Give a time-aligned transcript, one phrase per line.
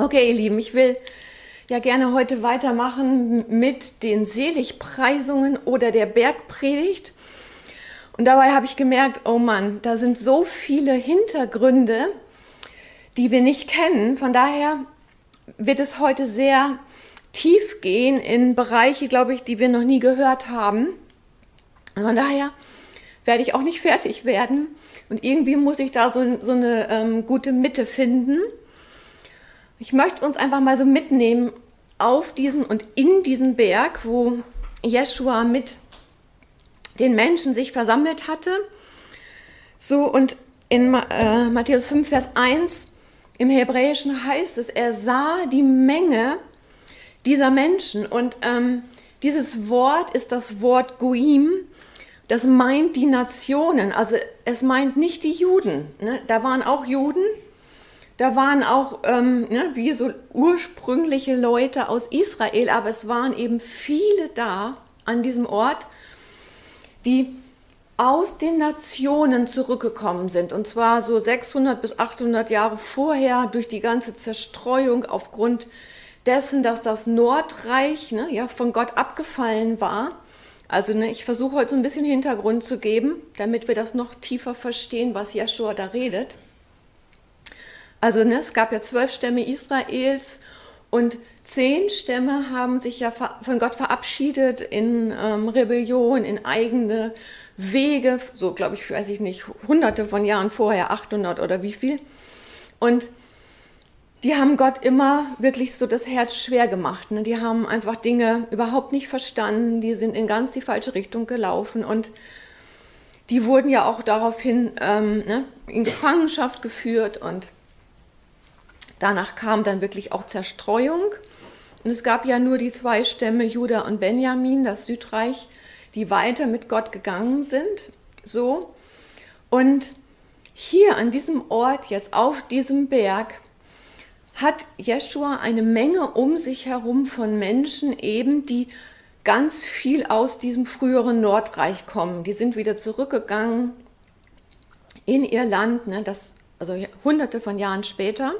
[0.00, 0.96] Okay, ihr Lieben, ich will
[1.68, 7.12] ja gerne heute weitermachen mit den Seligpreisungen oder der Bergpredigt.
[8.16, 12.06] Und dabei habe ich gemerkt, oh Mann, da sind so viele Hintergründe,
[13.18, 14.16] die wir nicht kennen.
[14.16, 14.78] Von daher
[15.58, 16.78] wird es heute sehr
[17.34, 20.94] tief gehen in Bereiche, glaube ich, die wir noch nie gehört haben.
[21.94, 22.52] Und von daher
[23.26, 24.68] werde ich auch nicht fertig werden.
[25.10, 28.38] Und irgendwie muss ich da so, so eine ähm, gute Mitte finden.
[29.82, 31.52] Ich möchte uns einfach mal so mitnehmen
[31.96, 34.40] auf diesen und in diesen Berg, wo
[34.84, 35.76] Jeshua mit
[36.98, 38.50] den Menschen sich versammelt hatte.
[39.78, 40.36] So, und
[40.68, 42.88] in äh, Matthäus 5, Vers 1
[43.38, 46.36] im Hebräischen heißt es, er sah die Menge
[47.24, 48.04] dieser Menschen.
[48.04, 48.82] Und ähm,
[49.22, 51.48] dieses Wort ist das Wort Goim.
[52.28, 53.92] Das meint die Nationen.
[53.92, 55.86] Also es meint nicht die Juden.
[56.02, 56.20] Ne?
[56.26, 57.24] Da waren auch Juden,
[58.20, 63.60] da waren auch ähm, ne, wie so ursprüngliche Leute aus Israel, aber es waren eben
[63.60, 65.86] viele da an diesem Ort,
[67.06, 67.34] die
[67.96, 70.52] aus den Nationen zurückgekommen sind.
[70.52, 75.68] Und zwar so 600 bis 800 Jahre vorher durch die ganze Zerstreuung aufgrund
[76.26, 80.10] dessen, dass das Nordreich ne, ja, von Gott abgefallen war.
[80.68, 84.14] Also ne, ich versuche heute so ein bisschen Hintergrund zu geben, damit wir das noch
[84.14, 86.36] tiefer verstehen, was Jeschua da redet.
[88.00, 90.40] Also ne, es gab ja zwölf Stämme Israels
[90.90, 97.14] und zehn Stämme haben sich ja von Gott verabschiedet in ähm, Rebellion, in eigene
[97.56, 102.00] Wege, so glaube ich, weiß ich nicht, hunderte von Jahren vorher, 800 oder wie viel.
[102.78, 103.08] Und
[104.22, 107.10] die haben Gott immer wirklich so das Herz schwer gemacht.
[107.10, 107.22] Ne?
[107.22, 111.84] Die haben einfach Dinge überhaupt nicht verstanden, die sind in ganz die falsche Richtung gelaufen
[111.84, 112.10] und
[113.30, 117.48] die wurden ja auch daraufhin ähm, ne, in Gefangenschaft geführt und
[119.00, 121.00] Danach kam dann wirklich auch Zerstreuung.
[121.82, 125.48] Und es gab ja nur die zwei Stämme, Juda und Benjamin, das Südreich,
[125.96, 127.90] die weiter mit Gott gegangen sind.
[128.22, 128.72] So.
[129.48, 129.88] Und
[130.52, 133.40] hier an diesem Ort, jetzt auf diesem Berg,
[134.34, 138.68] hat Jeschua eine Menge um sich herum von Menschen eben, die
[139.24, 142.24] ganz viel aus diesem früheren Nordreich kommen.
[142.24, 143.72] Die sind wieder zurückgegangen
[145.06, 146.74] in ihr Land, ne, das, also
[147.04, 148.34] hunderte von Jahren später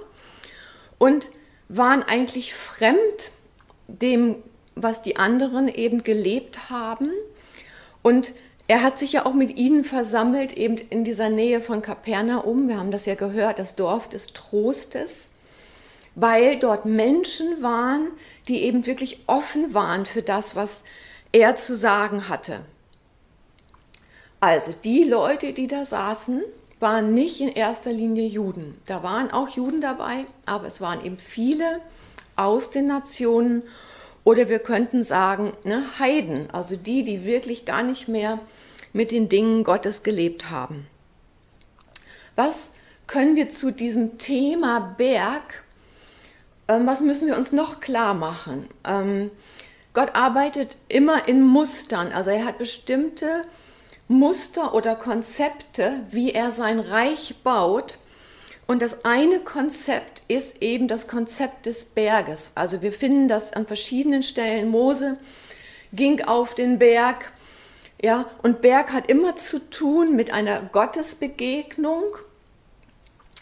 [1.00, 1.31] und
[1.69, 3.31] waren eigentlich fremd
[3.88, 4.37] dem,
[4.75, 7.11] was die anderen eben gelebt haben.
[8.03, 8.34] Und
[8.69, 12.69] er hat sich ja auch mit ihnen versammelt, eben in dieser Nähe von Kapernaum.
[12.69, 15.31] Wir haben das ja gehört, das Dorf des Trostes,
[16.15, 18.09] weil dort Menschen waren,
[18.47, 20.84] die eben wirklich offen waren für das, was
[21.32, 22.61] er zu sagen hatte.
[24.38, 26.43] Also die Leute, die da saßen,
[26.81, 28.81] waren nicht in erster Linie Juden.
[28.87, 31.81] Da waren auch Juden dabei, aber es waren eben viele
[32.37, 33.63] aus den Nationen
[34.25, 38.39] oder wir könnten sagen ne, Heiden, also die, die wirklich gar nicht mehr
[38.93, 40.87] mit den Dingen Gottes gelebt haben.
[42.37, 42.73] Was
[43.07, 45.65] können wir zu diesem Thema Berg,
[46.69, 48.69] ähm, was müssen wir uns noch klar machen?
[48.85, 49.31] Ähm,
[49.93, 53.45] Gott arbeitet immer in Mustern, also er hat bestimmte
[54.10, 57.97] Muster oder Konzepte, wie er sein Reich baut.
[58.66, 62.50] Und das eine Konzept ist eben das Konzept des Berges.
[62.56, 64.69] Also wir finden das an verschiedenen Stellen.
[64.69, 65.16] Mose
[65.93, 67.32] ging auf den Berg.
[68.03, 72.03] Ja, und Berg hat immer zu tun mit einer Gottesbegegnung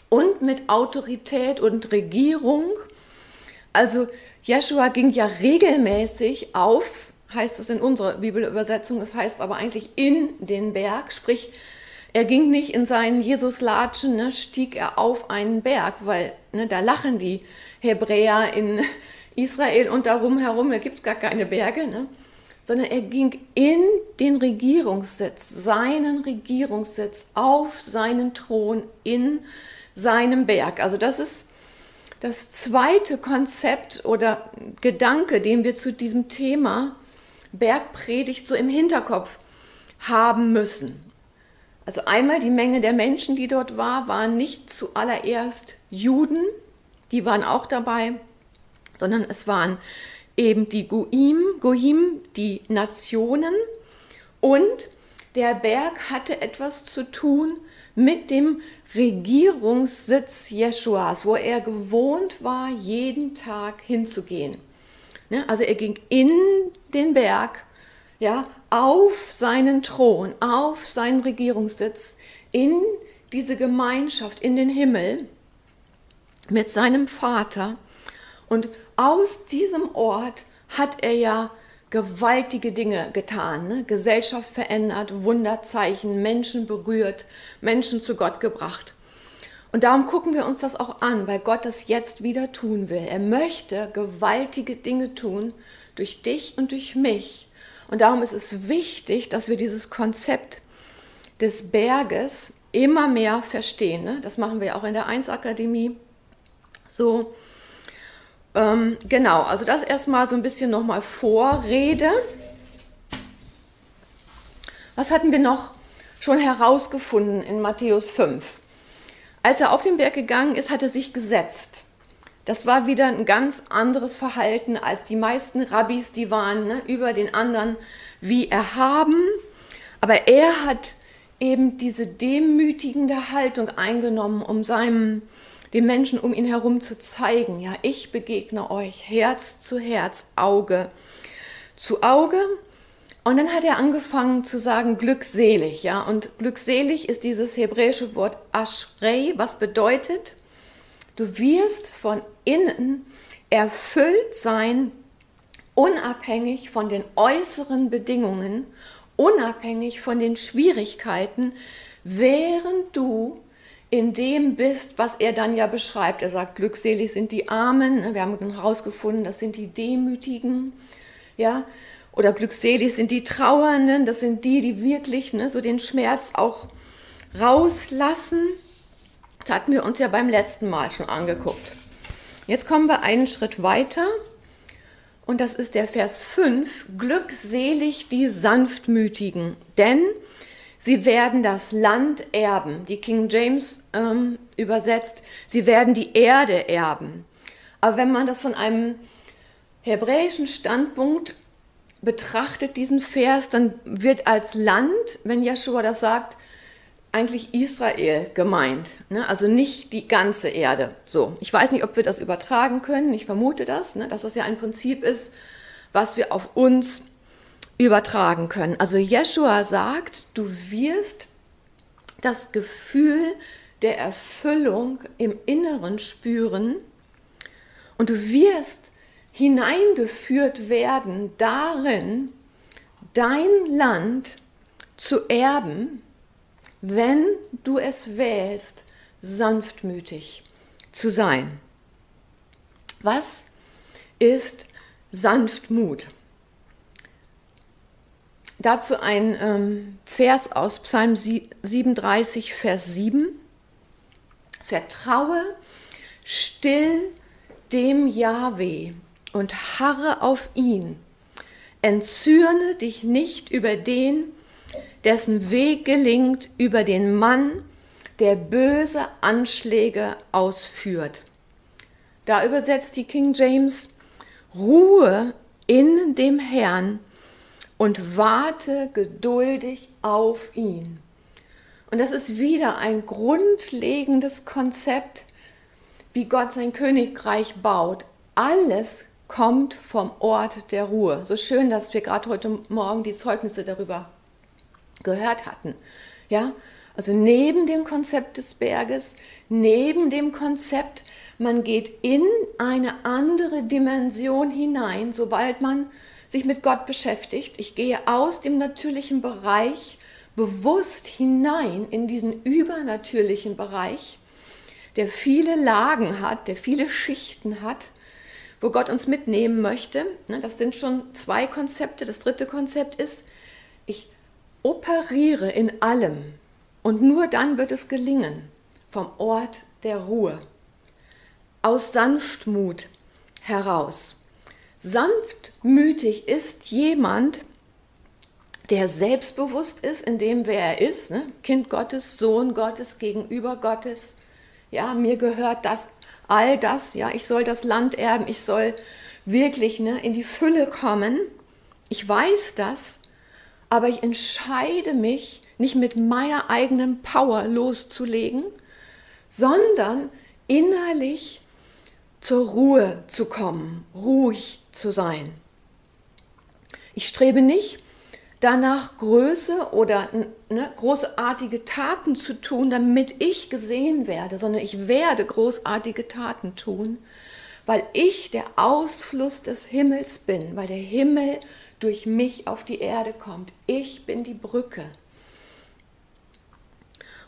[0.09, 2.65] und mit Autorität und Regierung.
[3.73, 4.07] Also
[4.43, 10.29] Jeschua ging ja regelmäßig auf heißt es in unserer Bibelübersetzung, es heißt aber eigentlich in
[10.39, 11.51] den Berg, sprich,
[12.11, 16.79] er ging nicht in seinen Jesuslatschen, ne, stieg er auf einen Berg, weil ne, da
[16.79, 17.41] lachen die
[17.81, 18.81] Hebräer in
[19.35, 22.07] Israel und darum herum, da gibt es gar keine Berge, ne,
[22.65, 23.83] sondern er ging in
[24.19, 29.39] den Regierungssitz, seinen Regierungssitz, auf seinen Thron in
[29.93, 30.79] seinem Berg.
[30.79, 31.45] Also das ist
[32.19, 34.51] das zweite Konzept oder
[34.81, 36.95] Gedanke, den wir zu diesem Thema
[37.51, 39.39] Bergpredigt so im Hinterkopf
[39.99, 40.99] haben müssen.
[41.85, 46.43] Also einmal die Menge der Menschen, die dort war, waren nicht zuallererst Juden,
[47.11, 48.13] die waren auch dabei,
[48.99, 49.77] sondern es waren
[50.37, 53.53] eben die Goim, Goim, die Nationen
[54.39, 54.87] und
[55.35, 57.57] der Berg hatte etwas zu tun
[57.95, 58.61] mit dem
[58.95, 64.57] Regierungssitz Jeschuas, wo er gewohnt war, jeden Tag hinzugehen.
[65.29, 65.47] Ne?
[65.47, 66.31] Also er ging in
[66.93, 67.63] den Berg,
[68.19, 72.17] ja, auf seinen Thron, auf seinen Regierungssitz,
[72.51, 72.81] in
[73.31, 75.27] diese Gemeinschaft, in den Himmel
[76.49, 77.77] mit seinem Vater.
[78.47, 81.51] Und aus diesem Ort hat er ja
[81.89, 83.83] gewaltige Dinge getan, ne?
[83.85, 87.25] Gesellschaft verändert, Wunderzeichen, Menschen berührt,
[87.61, 88.95] Menschen zu Gott gebracht.
[89.71, 93.05] Und darum gucken wir uns das auch an, weil Gott das jetzt wieder tun will.
[93.07, 95.53] Er möchte gewaltige Dinge tun
[95.95, 97.47] durch dich und durch mich.
[97.87, 100.61] Und darum ist es wichtig, dass wir dieses Konzept
[101.39, 104.03] des Berges immer mehr verstehen.
[104.03, 104.19] Ne?
[104.21, 105.97] Das machen wir auch in der 1-Akademie.
[106.87, 107.33] So,
[108.55, 112.11] ähm, genau, also das erstmal so ein bisschen nochmal Vorrede.
[114.95, 115.73] Was hatten wir noch
[116.19, 118.58] schon herausgefunden in Matthäus 5?
[119.41, 121.85] Als er auf den Berg gegangen ist, hat er sich gesetzt.
[122.45, 127.13] Das war wieder ein ganz anderes Verhalten als die meisten Rabbis, die waren ne, über
[127.13, 127.75] den anderen
[128.21, 129.23] wie erhaben.
[130.01, 130.93] Aber er hat
[131.39, 135.21] eben diese demütigende Haltung eingenommen, um seinem,
[135.73, 140.89] den Menschen um ihn herum zu zeigen, ja, ich begegne euch Herz zu Herz, Auge
[141.75, 142.41] zu Auge.
[143.23, 146.01] Und dann hat er angefangen zu sagen, glückselig, ja.
[146.01, 150.35] Und glückselig ist dieses hebräische Wort Ashrei, was bedeutet,
[151.15, 153.05] du wirst von innen
[153.49, 154.91] erfüllt sein,
[155.75, 158.65] unabhängig von den äußeren Bedingungen,
[159.15, 161.51] unabhängig von den Schwierigkeiten,
[162.03, 163.39] während du
[163.89, 166.21] in dem bist, was er dann ja beschreibt.
[166.21, 170.73] Er sagt, glückselig sind die Armen, wir haben herausgefunden, das sind die Demütigen,
[171.37, 171.63] ja,
[172.19, 176.67] oder glückselig sind die Trauernden, das sind die, die wirklich ne, so den Schmerz auch
[177.39, 178.45] rauslassen.
[179.45, 181.71] Das hatten wir uns ja beim letzten Mal schon angeguckt.
[182.45, 184.05] Jetzt kommen wir einen Schritt weiter
[185.25, 186.97] und das ist der Vers 5.
[186.97, 190.01] Glückselig die Sanftmütigen, denn
[190.77, 192.83] sie werden das Land erben.
[192.89, 197.23] Die King James ähm, übersetzt, sie werden die Erde erben.
[197.79, 198.95] Aber wenn man das von einem
[199.83, 201.35] hebräischen Standpunkt
[202.01, 206.37] betrachtet diesen Vers, dann wird als Land, wenn Joshua das sagt,
[207.11, 209.27] eigentlich Israel gemeint, ne?
[209.27, 210.95] also nicht die ganze Erde.
[211.05, 213.13] So, ich weiß nicht, ob wir das übertragen können.
[213.13, 214.07] Ich vermute das, ne?
[214.07, 215.33] dass das ja ein Prinzip ist,
[215.91, 217.01] was wir auf uns
[217.79, 218.75] übertragen können.
[218.79, 221.27] Also Jeshua sagt, du wirst
[222.21, 223.21] das Gefühl
[223.81, 226.75] der Erfüllung im Inneren spüren
[227.97, 228.91] und du wirst
[229.39, 232.27] hineingeführt werden darin,
[233.13, 234.37] dein Land
[234.97, 236.03] zu erben,
[236.81, 237.25] wenn
[237.63, 238.83] du es wählst,
[239.21, 240.43] sanftmütig
[240.91, 241.57] zu sein.
[243.01, 243.45] Was
[244.19, 244.65] ist
[245.13, 246.09] Sanftmut?
[248.57, 253.29] Dazu ein ähm, Vers aus Psalm 37, Vers 7.
[254.65, 255.55] Vertraue
[256.25, 257.13] still
[257.71, 258.91] dem Jahweh
[259.33, 260.97] und harre auf ihn.
[261.81, 264.25] Entzürne dich nicht über den,
[265.03, 267.63] dessen Weg gelingt, über den Mann,
[268.19, 271.23] der böse Anschläge ausführt.
[272.25, 273.89] Da übersetzt die King James,
[274.53, 275.33] Ruhe
[275.67, 276.99] in dem Herrn
[277.77, 280.99] und warte geduldig auf ihn.
[281.91, 285.25] Und das ist wieder ein grundlegendes Konzept,
[286.13, 288.05] wie Gott sein Königreich baut.
[288.35, 291.21] Alles kommt vom Ort der Ruhe.
[291.23, 294.09] So schön, dass wir gerade heute Morgen die Zeugnisse darüber
[295.03, 295.75] gehört hatten.
[296.27, 296.51] Ja,
[296.97, 299.15] also neben dem Konzept des Berges,
[299.47, 301.05] neben dem Konzept,
[301.37, 302.23] man geht in
[302.57, 305.89] eine andere Dimension hinein, sobald man
[306.27, 307.59] sich mit Gott beschäftigt.
[307.59, 309.99] Ich gehe aus dem natürlichen Bereich
[310.35, 314.17] bewusst hinein in diesen übernatürlichen Bereich,
[314.95, 317.89] der viele Lagen hat, der viele Schichten hat
[318.61, 320.05] wo Gott uns mitnehmen möchte.
[320.27, 322.05] Ne, das sind schon zwei Konzepte.
[322.05, 323.25] Das dritte Konzept ist,
[323.85, 324.09] ich
[324.63, 326.33] operiere in allem
[326.83, 328.49] und nur dann wird es gelingen
[328.89, 330.39] vom Ort der Ruhe,
[331.61, 332.87] aus Sanftmut
[333.41, 334.15] heraus.
[334.81, 337.41] Sanftmütig ist jemand,
[338.69, 341.25] der selbstbewusst ist in dem, wer er ist, ne?
[341.43, 344.17] Kind Gottes, Sohn Gottes, Gegenüber Gottes.
[344.71, 345.89] Ja, mir gehört das
[346.29, 348.73] all das, ja, ich soll das Land erben, ich soll
[349.25, 351.19] wirklich ne, in die Fülle kommen.
[351.89, 353.01] Ich weiß das,
[353.69, 358.45] aber ich entscheide mich, nicht mit meiner eigenen Power loszulegen,
[359.27, 360.09] sondern
[360.47, 361.41] innerlich
[362.21, 365.29] zur Ruhe zu kommen, ruhig zu sein.
[366.95, 367.83] Ich strebe nicht
[368.39, 370.09] danach Größe oder
[370.49, 376.97] ne, großartige Taten zu tun, damit ich gesehen werde, sondern ich werde großartige Taten tun,
[377.65, 381.39] weil ich der Ausfluss des Himmels bin, weil der Himmel
[381.79, 383.53] durch mich auf die Erde kommt.
[383.67, 384.85] Ich bin die Brücke.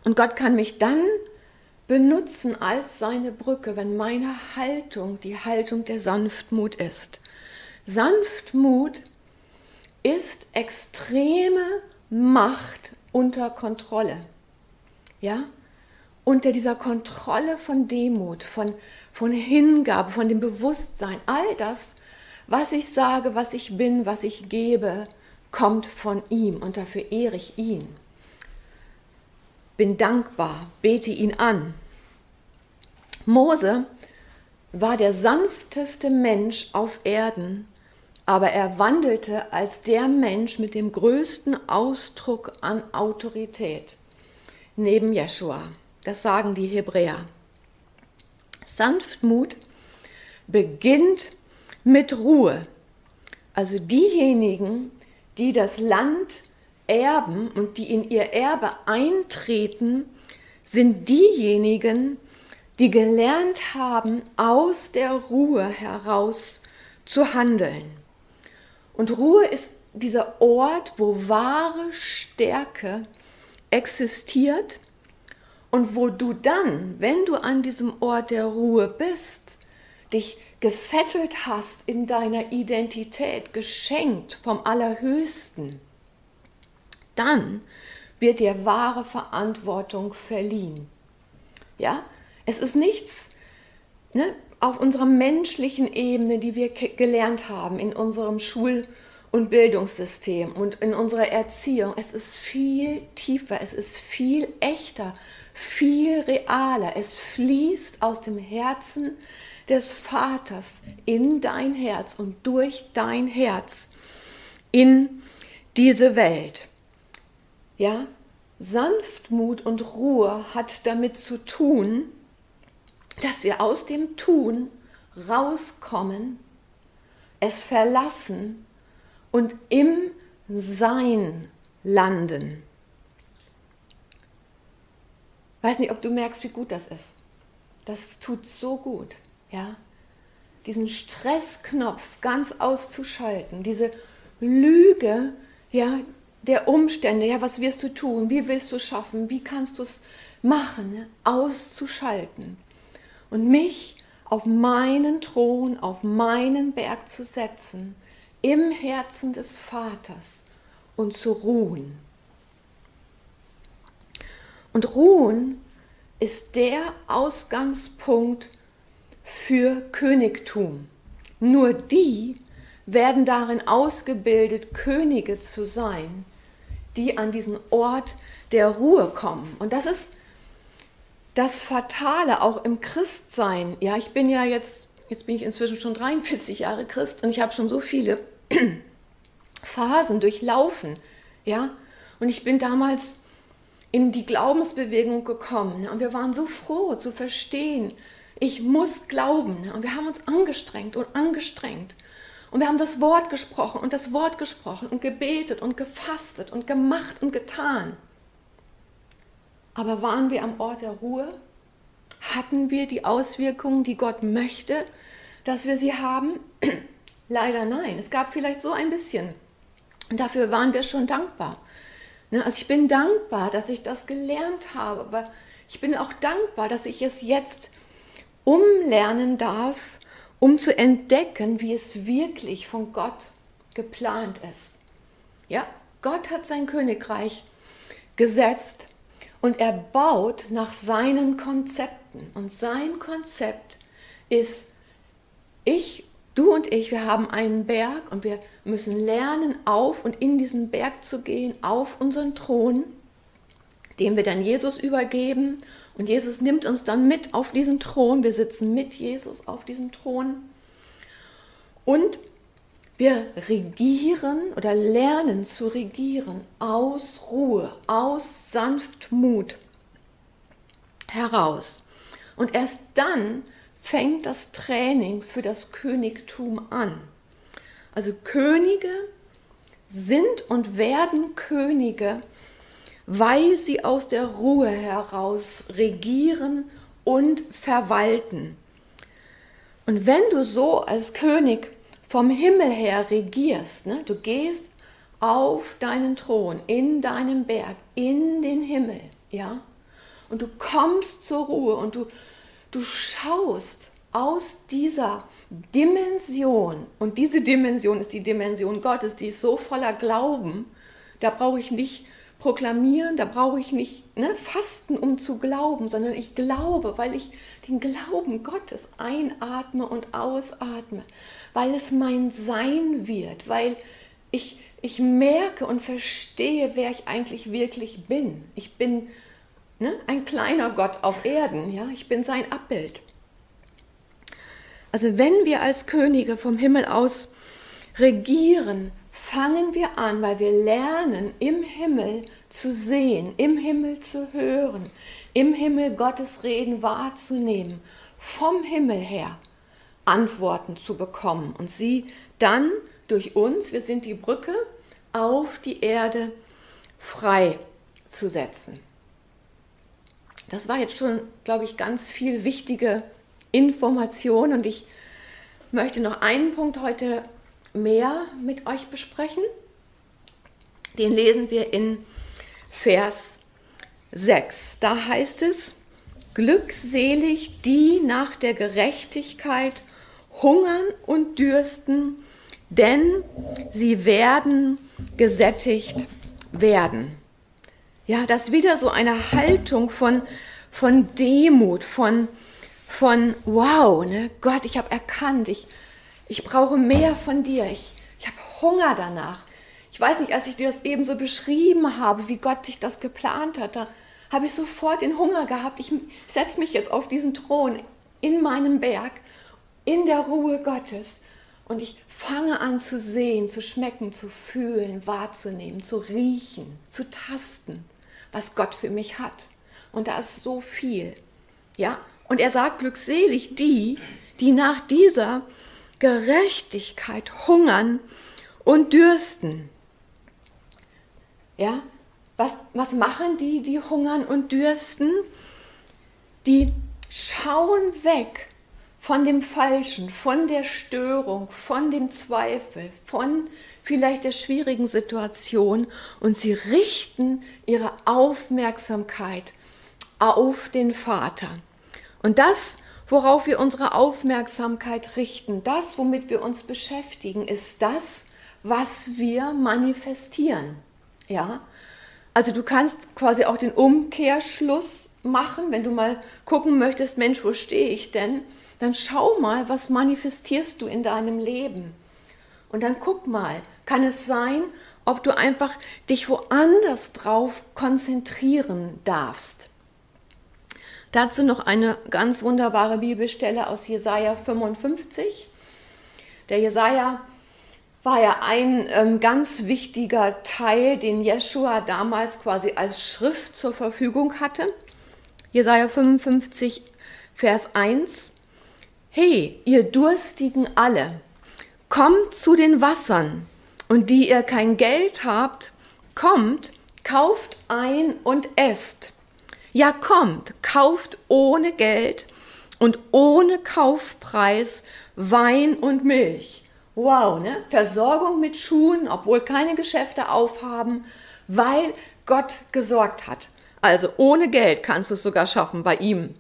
[0.04, 1.04] Und Gott kann mich dann
[1.88, 7.20] benutzen als seine Brücke, wenn meine Haltung die Haltung der Sanftmut ist.
[7.86, 9.02] Sanftmut
[10.04, 14.18] ist extreme Macht unter Kontrolle.
[15.22, 15.44] Ja?
[16.24, 18.74] Unter dieser Kontrolle von Demut, von,
[19.12, 21.96] von Hingabe, von dem Bewusstsein, all das,
[22.48, 25.08] was ich sage, was ich bin, was ich gebe,
[25.52, 27.88] kommt von ihm und dafür ehre ich ihn.
[29.78, 31.74] Bin dankbar, bete ihn an.
[33.26, 33.86] Mose
[34.74, 37.68] war der sanfteste Mensch auf Erden,
[38.32, 43.98] aber er wandelte als der Mensch mit dem größten Ausdruck an Autorität
[44.78, 45.64] neben Jeschua.
[46.06, 47.26] Das sagen die Hebräer.
[48.64, 49.58] Sanftmut
[50.48, 51.34] beginnt
[51.84, 52.66] mit Ruhe.
[53.54, 54.92] Also diejenigen,
[55.38, 56.44] die das Land
[56.88, 60.06] erben und die in ihr Erbe eintreten,
[60.64, 62.16] sind diejenigen,
[62.80, 66.64] die gelernt haben, aus der Ruhe heraus
[67.04, 68.01] zu handeln.
[68.94, 73.06] Und Ruhe ist dieser Ort, wo wahre Stärke
[73.70, 74.80] existiert
[75.70, 79.58] und wo du dann, wenn du an diesem Ort der Ruhe bist,
[80.14, 85.80] dich gesettelt hast in deiner Identität, geschenkt vom Allerhöchsten,
[87.16, 87.62] dann
[88.20, 90.88] wird dir wahre Verantwortung verliehen.
[91.78, 92.04] Ja,
[92.46, 93.32] es ist nichts
[94.14, 98.88] ne, auf unserer menschlichen Ebene, die wir gelernt haben in unserem Schul-
[99.32, 101.94] und Bildungssystem und in unserer Erziehung.
[101.98, 105.16] Es ist viel tiefer, es ist viel echter,
[105.54, 106.94] viel realer.
[106.96, 109.18] Es fließt aus dem Herzen
[109.68, 113.90] des Vaters in dein Herz und durch dein Herz
[114.72, 115.24] in
[115.76, 116.68] diese Welt.
[117.78, 118.06] Ja,
[118.60, 122.04] Sanftmut und Ruhe hat damit zu tun,
[123.20, 124.70] dass wir aus dem Tun
[125.28, 126.40] rauskommen,
[127.40, 128.66] es verlassen
[129.32, 130.12] und im
[130.48, 131.50] Sein
[131.84, 132.64] landen.
[135.62, 137.16] Weiß nicht, ob du merkst, wie gut das ist.
[137.86, 139.18] Das tut so gut,
[139.50, 139.76] ja.
[140.66, 143.90] Diesen Stressknopf ganz auszuschalten, diese
[144.40, 145.34] Lüge,
[145.72, 146.00] ja,
[146.44, 150.00] der Umstände, ja, was wirst du tun, wie willst du schaffen, wie kannst du es
[150.44, 152.58] machen, ja, auszuschalten
[153.32, 153.96] und mich
[154.26, 157.96] auf meinen Thron, auf meinen Berg zu setzen,
[158.42, 160.46] im Herzen des Vaters
[160.96, 161.98] und zu ruhen.
[164.74, 165.60] Und ruhen
[166.20, 168.52] ist der Ausgangspunkt
[169.24, 170.88] für Königtum.
[171.40, 172.36] Nur die
[172.86, 176.26] werden darin ausgebildet, Könige zu sein,
[176.96, 178.16] die an diesen Ort
[178.52, 179.56] der Ruhe kommen.
[179.60, 180.12] Und das ist
[181.34, 183.78] das Fatale auch im Christsein.
[183.80, 187.40] Ja, ich bin ja jetzt, jetzt bin ich inzwischen schon 43 Jahre Christ und ich
[187.40, 188.20] habe schon so viele
[189.64, 190.98] Phasen durchlaufen.
[191.46, 191.70] Ja,
[192.20, 193.16] und ich bin damals
[193.92, 195.92] in die Glaubensbewegung gekommen ne?
[195.92, 197.94] und wir waren so froh zu verstehen,
[198.40, 199.62] ich muss glauben.
[199.62, 199.74] Ne?
[199.74, 201.96] Und wir haben uns angestrengt und angestrengt.
[202.50, 206.68] Und wir haben das Wort gesprochen und das Wort gesprochen und gebetet und gefastet und
[206.68, 207.96] gemacht und getan.
[209.74, 211.38] Aber waren wir am Ort der Ruhe?
[212.36, 214.86] Hatten wir die Auswirkungen, die Gott möchte,
[215.44, 216.40] dass wir sie haben?
[217.28, 217.98] Leider nein.
[217.98, 219.34] Es gab vielleicht so ein bisschen.
[220.10, 221.58] Und dafür waren wir schon dankbar.
[222.32, 225.32] Ne, also ich bin dankbar, dass ich das gelernt habe, aber
[225.70, 227.72] ich bin auch dankbar, dass ich es jetzt
[228.44, 230.00] umlernen darf,
[230.40, 233.28] um zu entdecken, wie es wirklich von Gott
[233.74, 234.80] geplant ist.
[235.48, 235.66] Ja,
[236.02, 237.44] Gott hat sein Königreich
[238.16, 238.88] gesetzt
[239.42, 242.32] und er baut nach seinen Konzepten.
[242.34, 243.80] Und sein Konzept
[244.30, 244.70] ist,
[245.66, 246.06] ich,
[246.36, 250.70] du und ich, wir haben einen Berg und wir müssen lernen, auf und in diesen
[250.70, 252.84] Berg zu gehen, auf unseren Thron,
[254.00, 255.62] den wir dann Jesus übergeben
[255.98, 258.24] und Jesus nimmt uns dann mit auf diesen Thron.
[258.24, 260.36] Wir sitzen mit Jesus auf diesem Thron.
[261.86, 262.18] Und
[263.02, 269.56] wir regieren oder lernen zu regieren aus Ruhe, aus Sanftmut
[271.10, 271.82] heraus.
[272.36, 273.42] Und erst dann
[273.82, 277.02] fängt das Training für das Königtum an.
[277.96, 278.94] Also Könige
[279.88, 282.22] sind und werden Könige,
[283.08, 286.70] weil sie aus der Ruhe heraus regieren
[287.04, 288.56] und verwalten.
[289.88, 291.81] Und wenn du so als König
[292.12, 294.74] vom Himmel her regierst, ne, du gehst
[295.22, 299.00] auf deinen Thron, in deinem Berg, in den Himmel,
[299.30, 299.62] ja,
[300.30, 302.08] und du kommst zur Ruhe und du,
[302.72, 305.24] du schaust aus dieser
[305.74, 310.66] Dimension, und diese Dimension ist die Dimension Gottes, die ist so voller Glauben,
[311.22, 312.08] da brauche ich nicht
[312.42, 317.30] proklamieren, da brauche ich nicht ne, fasten, um zu glauben, sondern ich glaube, weil ich
[317.68, 321.04] den Glauben Gottes einatme und ausatme,
[321.54, 323.76] weil es mein Sein wird, weil
[324.32, 328.44] ich, ich merke und verstehe, wer ich eigentlich wirklich bin.
[328.56, 329.08] Ich bin
[329.78, 333.02] ne, ein kleiner Gott auf Erden, ja, ich bin sein Abbild.
[334.92, 337.34] Also wenn wir als Könige vom Himmel aus
[338.00, 344.90] regieren, fangen wir an, weil wir lernen, im Himmel zu sehen, im Himmel zu hören,
[345.34, 347.82] im Himmel Gottes Reden wahrzunehmen,
[348.18, 349.38] vom Himmel her
[350.06, 352.08] Antworten zu bekommen und sie
[352.40, 352.72] dann
[353.08, 354.54] durch uns, wir sind die Brücke,
[355.14, 356.32] auf die Erde
[356.98, 357.60] frei
[358.08, 358.80] zu setzen.
[360.50, 363.04] Das war jetzt schon, glaube ich, ganz viel wichtige
[363.52, 364.86] Information und ich
[365.72, 367.24] möchte noch einen Punkt heute
[367.74, 369.44] mehr mit euch besprechen.
[370.98, 371.98] Den lesen wir in
[372.70, 373.40] Vers
[374.12, 374.78] 6.
[374.80, 375.76] Da heißt es,
[376.34, 379.84] glückselig die nach der Gerechtigkeit
[380.42, 382.16] hungern und dürsten,
[382.70, 383.24] denn
[383.74, 384.78] sie werden
[385.18, 386.08] gesättigt
[386.52, 387.18] werden.
[388.08, 390.22] Ja, das ist wieder so eine Haltung von,
[390.72, 392.28] von Demut, von,
[392.88, 394.30] von wow, ne?
[394.42, 395.68] Gott, ich habe erkannt, ich,
[396.32, 397.66] ich brauche mehr von dir.
[397.66, 399.44] Ich, ich habe Hunger danach.
[399.92, 403.02] Ich weiß nicht, als ich dir das eben so beschrieben habe, wie Gott sich das
[403.02, 403.90] geplant hat, da
[404.32, 405.82] habe ich sofort den Hunger gehabt.
[405.82, 405.92] Ich
[406.28, 407.82] setze mich jetzt auf diesen Thron
[408.22, 409.12] in meinem Berg,
[409.84, 411.20] in der Ruhe Gottes.
[411.66, 417.84] Und ich fange an zu sehen, zu schmecken, zu fühlen, wahrzunehmen, zu riechen, zu tasten,
[418.32, 419.48] was Gott für mich hat.
[419.92, 421.14] Und da ist so viel.
[421.76, 421.98] Ja?
[422.30, 423.98] Und er sagt glückselig die,
[424.40, 425.42] die nach dieser
[426.02, 428.00] Gerechtigkeit hungern
[428.66, 429.70] und dürsten.
[431.58, 431.84] Ja,
[432.38, 435.12] was, was machen die, die hungern und dürsten?
[436.48, 436.74] Die
[437.08, 438.50] schauen weg
[439.00, 443.48] von dem Falschen, von der Störung, von dem Zweifel, von
[443.84, 445.86] vielleicht der schwierigen Situation
[446.20, 449.54] und sie richten ihre Aufmerksamkeit
[450.18, 451.50] auf den Vater.
[452.24, 452.78] Und das
[453.12, 458.26] worauf wir unsere Aufmerksamkeit richten, das, womit wir uns beschäftigen, ist das,
[458.64, 460.78] was wir manifestieren.
[461.28, 461.60] Ja?
[462.34, 467.54] Also du kannst quasi auch den Umkehrschluss machen, wenn du mal gucken möchtest, Mensch, wo
[467.54, 468.42] stehe ich denn?
[468.80, 471.94] Dann schau mal, was manifestierst du in deinem Leben?
[472.70, 474.64] Und dann guck mal, kann es sein,
[475.04, 475.72] ob du einfach
[476.10, 479.71] dich woanders drauf konzentrieren darfst.
[481.12, 485.48] Dazu noch eine ganz wunderbare Bibelstelle aus Jesaja 55.
[486.50, 487.22] Der Jesaja
[488.04, 494.40] war ja ein ähm, ganz wichtiger Teil, den Jeschua damals quasi als Schrift zur Verfügung
[494.40, 494.74] hatte.
[495.52, 496.82] Jesaja 55,
[497.36, 498.32] Vers 1.
[499.10, 501.20] Hey, ihr Durstigen alle,
[501.90, 503.46] kommt zu den Wassern,
[503.92, 505.74] und die ihr kein Geld habt,
[506.16, 506.72] kommt,
[507.04, 509.12] kauft ein und esst.
[509.74, 512.28] Ja, kommt, kauft ohne Geld
[512.80, 514.84] und ohne Kaufpreis
[515.16, 516.64] Wein und Milch.
[516.96, 517.56] Wow, ne?
[517.70, 521.06] Versorgung mit Schuhen, obwohl keine Geschäfte aufhaben,
[521.48, 521.94] weil
[522.26, 523.50] Gott gesorgt hat.
[523.82, 526.36] Also ohne Geld kannst du es sogar schaffen bei ihm.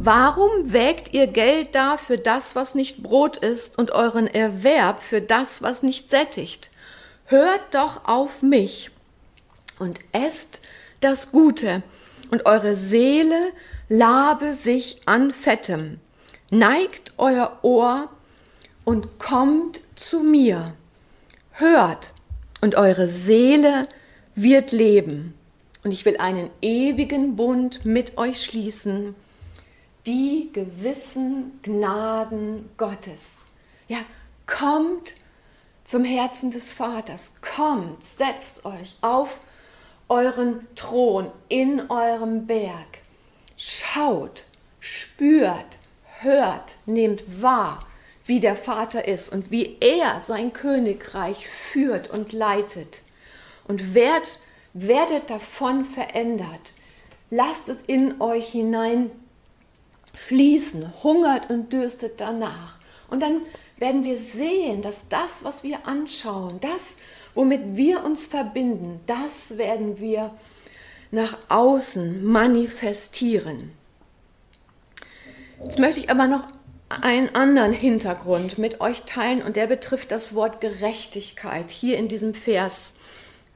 [0.00, 5.20] Warum wägt ihr Geld da für das, was nicht Brot ist, und euren Erwerb für
[5.20, 6.70] das, was nicht sättigt?
[7.26, 8.90] Hört doch auf mich
[9.78, 10.60] und esst
[11.00, 11.82] das Gute,
[12.32, 13.52] und eure Seele
[13.88, 16.00] labe sich an Fettem.
[16.50, 18.08] Neigt euer Ohr
[18.84, 20.72] und kommt zu mir.
[21.52, 22.12] Hört
[22.62, 23.86] und eure Seele
[24.34, 25.34] wird leben.
[25.84, 29.14] Und ich will einen ewigen Bund mit euch schließen,
[30.06, 33.44] die gewissen Gnaden Gottes.
[33.88, 33.98] Ja,
[34.46, 35.12] kommt
[35.84, 39.40] zum Herzen des Vaters, kommt, setzt euch auf
[40.12, 42.98] euren Thron, in eurem Berg.
[43.56, 44.44] Schaut,
[44.78, 45.78] spürt,
[46.20, 47.86] hört, nehmt wahr,
[48.26, 53.02] wie der Vater ist und wie er sein Königreich führt und leitet.
[53.66, 54.40] Und werdet,
[54.74, 56.74] werdet davon verändert.
[57.30, 59.10] Lasst es in euch hinein
[60.12, 62.78] fließen, hungert und dürstet danach.
[63.08, 63.40] Und dann
[63.78, 66.96] werden wir sehen, dass das, was wir anschauen, das,
[67.34, 70.34] womit wir uns verbinden, das werden wir
[71.10, 73.72] nach außen manifestieren.
[75.62, 76.48] Jetzt möchte ich aber noch
[76.88, 81.70] einen anderen Hintergrund mit euch teilen und der betrifft das Wort Gerechtigkeit.
[81.70, 82.94] Hier in diesem Vers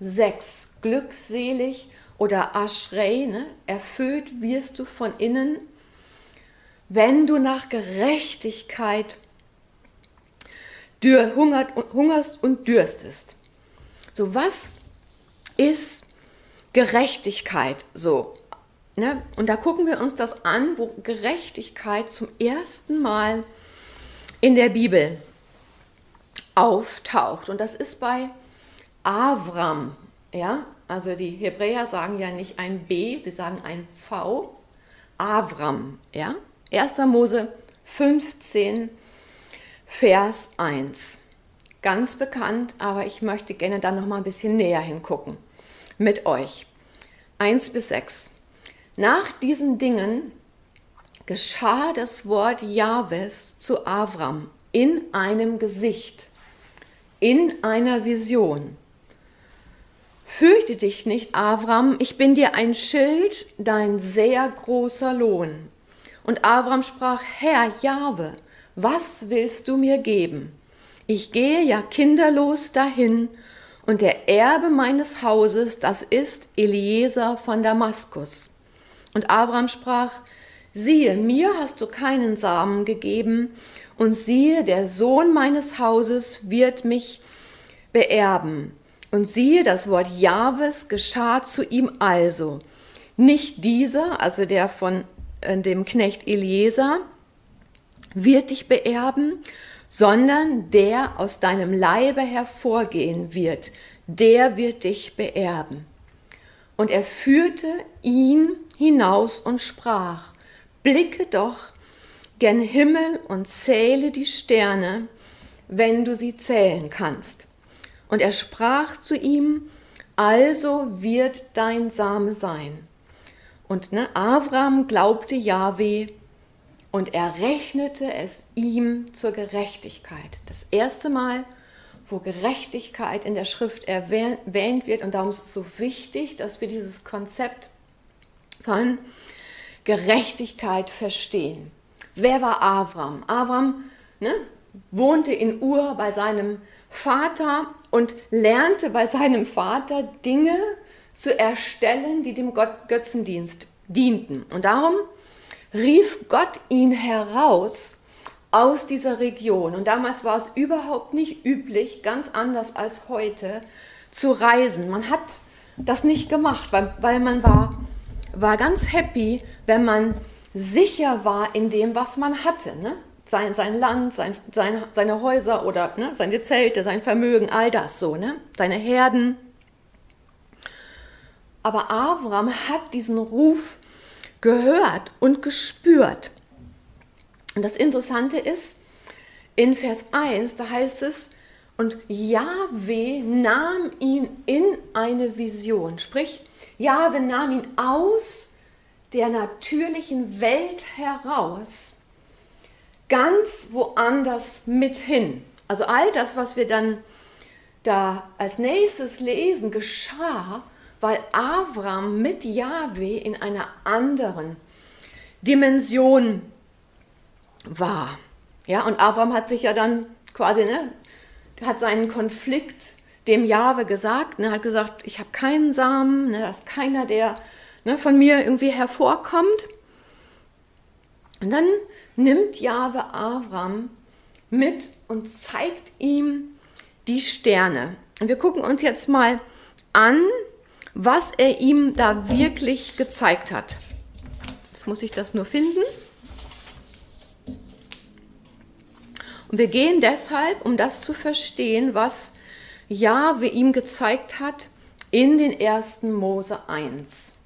[0.00, 0.74] 6.
[0.82, 3.46] Glückselig oder Aschrei, ne?
[3.66, 5.58] erfüllt wirst du von innen,
[6.88, 9.16] wenn du nach Gerechtigkeit
[11.02, 13.35] hungert, hungerst und dürstest.
[14.16, 14.78] So, was
[15.58, 16.06] ist
[16.72, 18.32] Gerechtigkeit so?
[18.94, 19.20] Ne?
[19.36, 23.44] Und da gucken wir uns das an, wo Gerechtigkeit zum ersten Mal
[24.40, 25.20] in der Bibel
[26.54, 27.50] auftaucht.
[27.50, 28.30] Und das ist bei
[29.02, 29.94] Avram.
[30.32, 30.64] Ja?
[30.88, 34.56] Also die Hebräer sagen ja nicht ein B, sie sagen ein V.
[35.18, 35.98] Avram.
[36.14, 36.36] Ja?
[36.72, 36.96] 1.
[37.06, 37.52] Mose
[37.84, 38.88] 15,
[39.84, 41.18] Vers 1.
[41.86, 45.36] Ganz bekannt, aber ich möchte gerne dann noch mal ein bisschen näher hingucken
[45.98, 46.66] mit euch.
[47.38, 48.32] 1 bis 6.
[48.96, 50.32] Nach diesen Dingen
[51.26, 56.26] geschah das Wort Jahwes zu Avram in einem Gesicht,
[57.20, 58.76] in einer Vision.
[60.24, 65.68] Fürchte dich nicht, Avram, ich bin dir ein Schild, dein sehr großer Lohn.
[66.24, 68.32] Und Avram sprach, Herr Jahwe,
[68.74, 70.50] was willst du mir geben?
[71.06, 73.28] Ich gehe ja kinderlos dahin,
[73.86, 78.50] und der Erbe meines Hauses, das ist Eliezer von Damaskus.
[79.14, 80.10] Und Abraham sprach,
[80.74, 83.54] siehe, mir hast du keinen Samen gegeben,
[83.96, 87.20] und siehe, der Sohn meines Hauses wird mich
[87.92, 88.72] beerben.
[89.10, 92.58] Und siehe, das Wort Jahwes geschah zu ihm also.
[93.16, 95.04] Nicht dieser, also der von
[95.40, 96.98] äh, dem Knecht Eliezer,
[98.12, 99.38] wird dich beerben,
[99.88, 103.72] sondern der aus deinem Leibe hervorgehen wird,
[104.06, 105.86] der wird dich beerben.
[106.76, 107.68] Und er führte
[108.02, 110.32] ihn hinaus und sprach,
[110.82, 111.72] Blicke doch
[112.38, 115.08] gen Himmel und zähle die Sterne,
[115.68, 117.46] wenn du sie zählen kannst.
[118.08, 119.70] Und er sprach zu ihm,
[120.14, 122.86] also wird dein Same sein.
[123.68, 126.08] Und ne, Avram glaubte Jahweh
[126.96, 130.38] und er rechnete es ihm zur Gerechtigkeit.
[130.46, 131.44] Das erste Mal,
[132.08, 136.68] wo Gerechtigkeit in der Schrift erwähnt wird und darum ist es so wichtig, dass wir
[136.68, 137.68] dieses Konzept
[138.64, 138.96] von
[139.84, 141.70] Gerechtigkeit verstehen.
[142.14, 143.24] Wer war Avram?
[143.26, 143.84] Avram
[144.20, 144.32] ne,
[144.90, 150.56] wohnte in Ur bei seinem Vater und lernte bei seinem Vater Dinge
[151.14, 154.44] zu erstellen, die dem Gott Götzendienst dienten.
[154.44, 154.94] Und darum
[155.76, 157.98] rief Gott ihn heraus
[158.50, 159.74] aus dieser Region.
[159.74, 163.62] Und damals war es überhaupt nicht üblich, ganz anders als heute,
[164.10, 164.88] zu reisen.
[164.88, 165.20] Man hat
[165.76, 167.78] das nicht gemacht, weil, weil man war
[168.36, 170.14] war ganz happy, wenn man
[170.54, 172.76] sicher war in dem, was man hatte.
[172.76, 172.96] Ne?
[173.26, 176.14] Sein, sein Land, sein, sein, seine Häuser oder ne?
[176.14, 178.36] seine Zelte, sein Vermögen, all das so, ne?
[178.56, 179.36] seine Herden.
[181.62, 183.78] Aber Avram hat diesen Ruf
[184.46, 186.30] gehört und gespürt.
[187.56, 188.78] Und das Interessante ist,
[189.56, 191.30] in Vers 1, da heißt es,
[191.76, 195.98] und Yahweh nahm ihn in eine Vision.
[195.98, 196.42] Sprich,
[196.78, 198.50] Jahwe nahm ihn aus
[199.12, 201.94] der natürlichen Welt heraus,
[203.08, 205.44] ganz woanders mit hin.
[205.66, 206.98] Also all das, was wir dann
[207.82, 210.62] da als nächstes lesen, geschah,
[211.06, 214.56] weil Avram mit Jahwe in einer anderen
[215.40, 216.42] Dimension
[217.64, 218.18] war.
[218.66, 220.92] Ja, und Avram hat sich ja dann quasi, ne,
[221.64, 222.94] hat seinen Konflikt
[223.28, 227.36] dem Jahwe gesagt, ne, hat gesagt, ich habe keinen Samen, ne, da ist keiner, der
[227.84, 229.68] ne, von mir irgendwie hervorkommt.
[231.40, 231.68] Und dann
[232.16, 233.90] nimmt Jahwe Avram
[234.50, 236.56] mit und zeigt ihm
[237.06, 237.94] die Sterne.
[238.18, 239.40] Und wir gucken uns jetzt mal
[239.92, 240.18] an,
[240.98, 243.76] was er ihm da wirklich gezeigt hat.
[244.72, 245.82] Jetzt muss ich das nur finden.
[249.48, 252.32] Und wir gehen deshalb, um das zu verstehen, was
[252.88, 254.68] Jahwe ihm gezeigt hat
[255.10, 257.40] in den ersten Mose 1.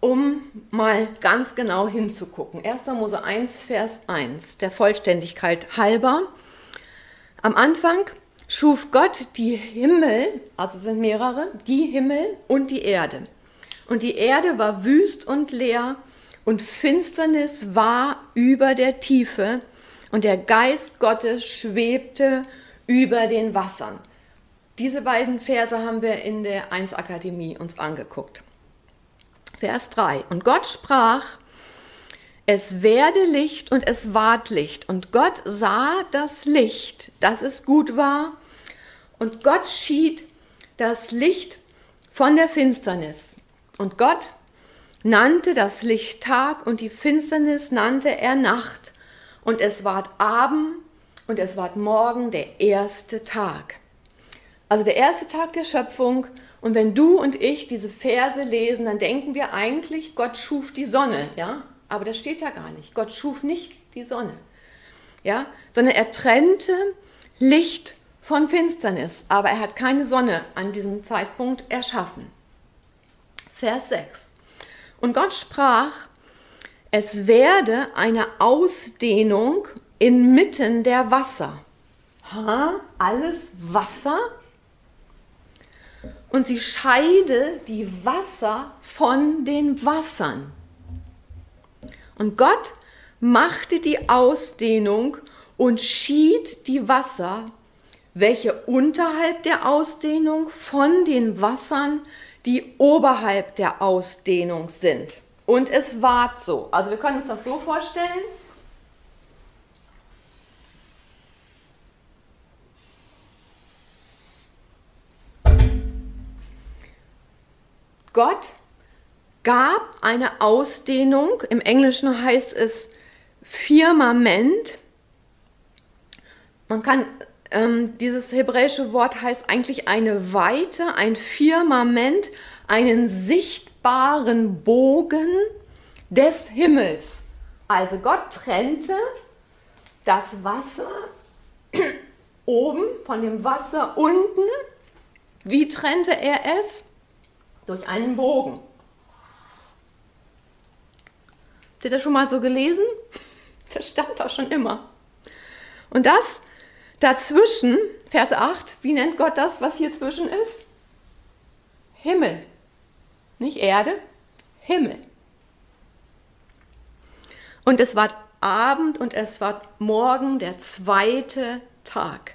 [0.00, 2.64] Um mal ganz genau hinzugucken.
[2.64, 2.86] 1.
[2.88, 6.22] Mose 1, Vers 1, der Vollständigkeit halber.
[7.40, 8.04] Am Anfang
[8.48, 13.28] schuf Gott die Himmel, also sind mehrere, die Himmel und die Erde.
[13.86, 15.96] Und die Erde war wüst und leer
[16.44, 19.60] und Finsternis war über der Tiefe
[20.10, 22.44] und der Geist Gottes schwebte
[22.86, 24.00] über den Wassern.
[24.78, 28.42] Diese beiden Verse haben wir in der 1 Akademie uns angeguckt.
[29.58, 30.24] Vers 3.
[30.30, 31.24] Und Gott sprach,
[32.46, 34.88] es werde Licht und es ward Licht.
[34.88, 38.37] Und Gott sah das Licht, dass es gut war.
[39.18, 40.24] Und Gott schied
[40.76, 41.58] das Licht
[42.10, 43.36] von der Finsternis.
[43.78, 44.30] Und Gott
[45.02, 48.92] nannte das Licht Tag und die Finsternis nannte er Nacht.
[49.44, 50.76] Und es ward Abend
[51.26, 53.76] und es ward Morgen der erste Tag.
[54.68, 56.26] Also der erste Tag der Schöpfung.
[56.60, 60.84] Und wenn du und ich diese Verse lesen, dann denken wir eigentlich, Gott schuf die
[60.84, 61.62] Sonne, ja?
[61.88, 62.94] Aber das steht da gar nicht.
[62.94, 64.34] Gott schuf nicht die Sonne,
[65.22, 65.46] ja?
[65.74, 66.74] Sondern er trennte
[67.38, 67.94] Licht
[68.28, 69.24] von Finsternis.
[69.30, 72.30] Aber er hat keine Sonne an diesem Zeitpunkt erschaffen.
[73.54, 74.32] Vers 6.
[75.00, 75.92] Und Gott sprach,
[76.90, 79.66] es werde eine Ausdehnung
[79.98, 81.58] inmitten der Wasser.
[82.30, 82.74] Ha?
[82.98, 84.18] Alles Wasser?
[86.28, 90.52] Und sie scheide die Wasser von den Wassern.
[92.18, 92.74] Und Gott
[93.20, 95.16] machte die Ausdehnung
[95.56, 97.50] und schied die Wasser,
[98.18, 102.00] welche unterhalb der Ausdehnung von den Wassern,
[102.46, 105.20] die oberhalb der Ausdehnung sind.
[105.46, 106.68] Und es ward so.
[106.72, 108.06] Also wir können uns das so vorstellen.
[118.12, 118.48] Gott
[119.44, 122.90] gab eine Ausdehnung, im Englischen heißt es
[123.42, 124.78] Firmament.
[126.66, 127.06] Man kann,
[127.50, 132.28] ähm, dieses hebräische Wort heißt eigentlich eine Weite, ein Firmament,
[132.66, 135.28] einen sichtbaren Bogen
[136.10, 137.24] des Himmels.
[137.66, 138.96] Also Gott trennte
[140.04, 140.88] das Wasser
[142.46, 144.42] oben von dem Wasser unten.
[145.44, 146.84] Wie trennte er es?
[147.66, 148.60] Durch einen Bogen.
[151.74, 152.84] Habt ihr das schon mal so gelesen?
[153.74, 154.88] Das stand da schon immer.
[155.90, 156.40] Und das
[157.00, 157.76] dazwischen,
[158.10, 160.64] Vers 8, wie nennt Gott das, was hier zwischen ist?
[161.94, 162.44] Himmel.
[163.38, 163.92] Nicht Erde,
[164.60, 164.98] Himmel.
[167.64, 168.08] Und es war
[168.40, 172.34] Abend und es war Morgen der zweite Tag.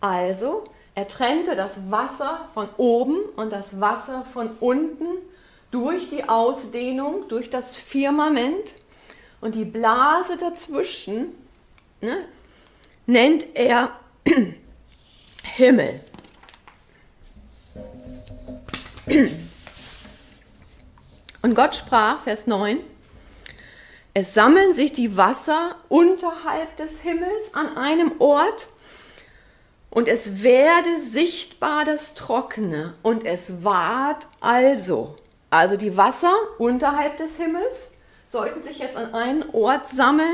[0.00, 5.06] Also, er trennte das Wasser von oben und das Wasser von unten
[5.70, 8.74] durch die Ausdehnung, durch das Firmament
[9.40, 11.34] und die Blase dazwischen
[12.00, 12.24] ne,
[13.06, 13.92] nennt er
[15.42, 16.00] Himmel.
[21.42, 22.78] Und Gott sprach, Vers 9,
[24.14, 28.68] es sammeln sich die Wasser unterhalb des Himmels an einem Ort
[29.90, 35.16] und es werde sichtbar das Trockene und es ward also.
[35.50, 37.92] Also die Wasser unterhalb des Himmels
[38.28, 40.28] sollten sich jetzt an einen Ort sammeln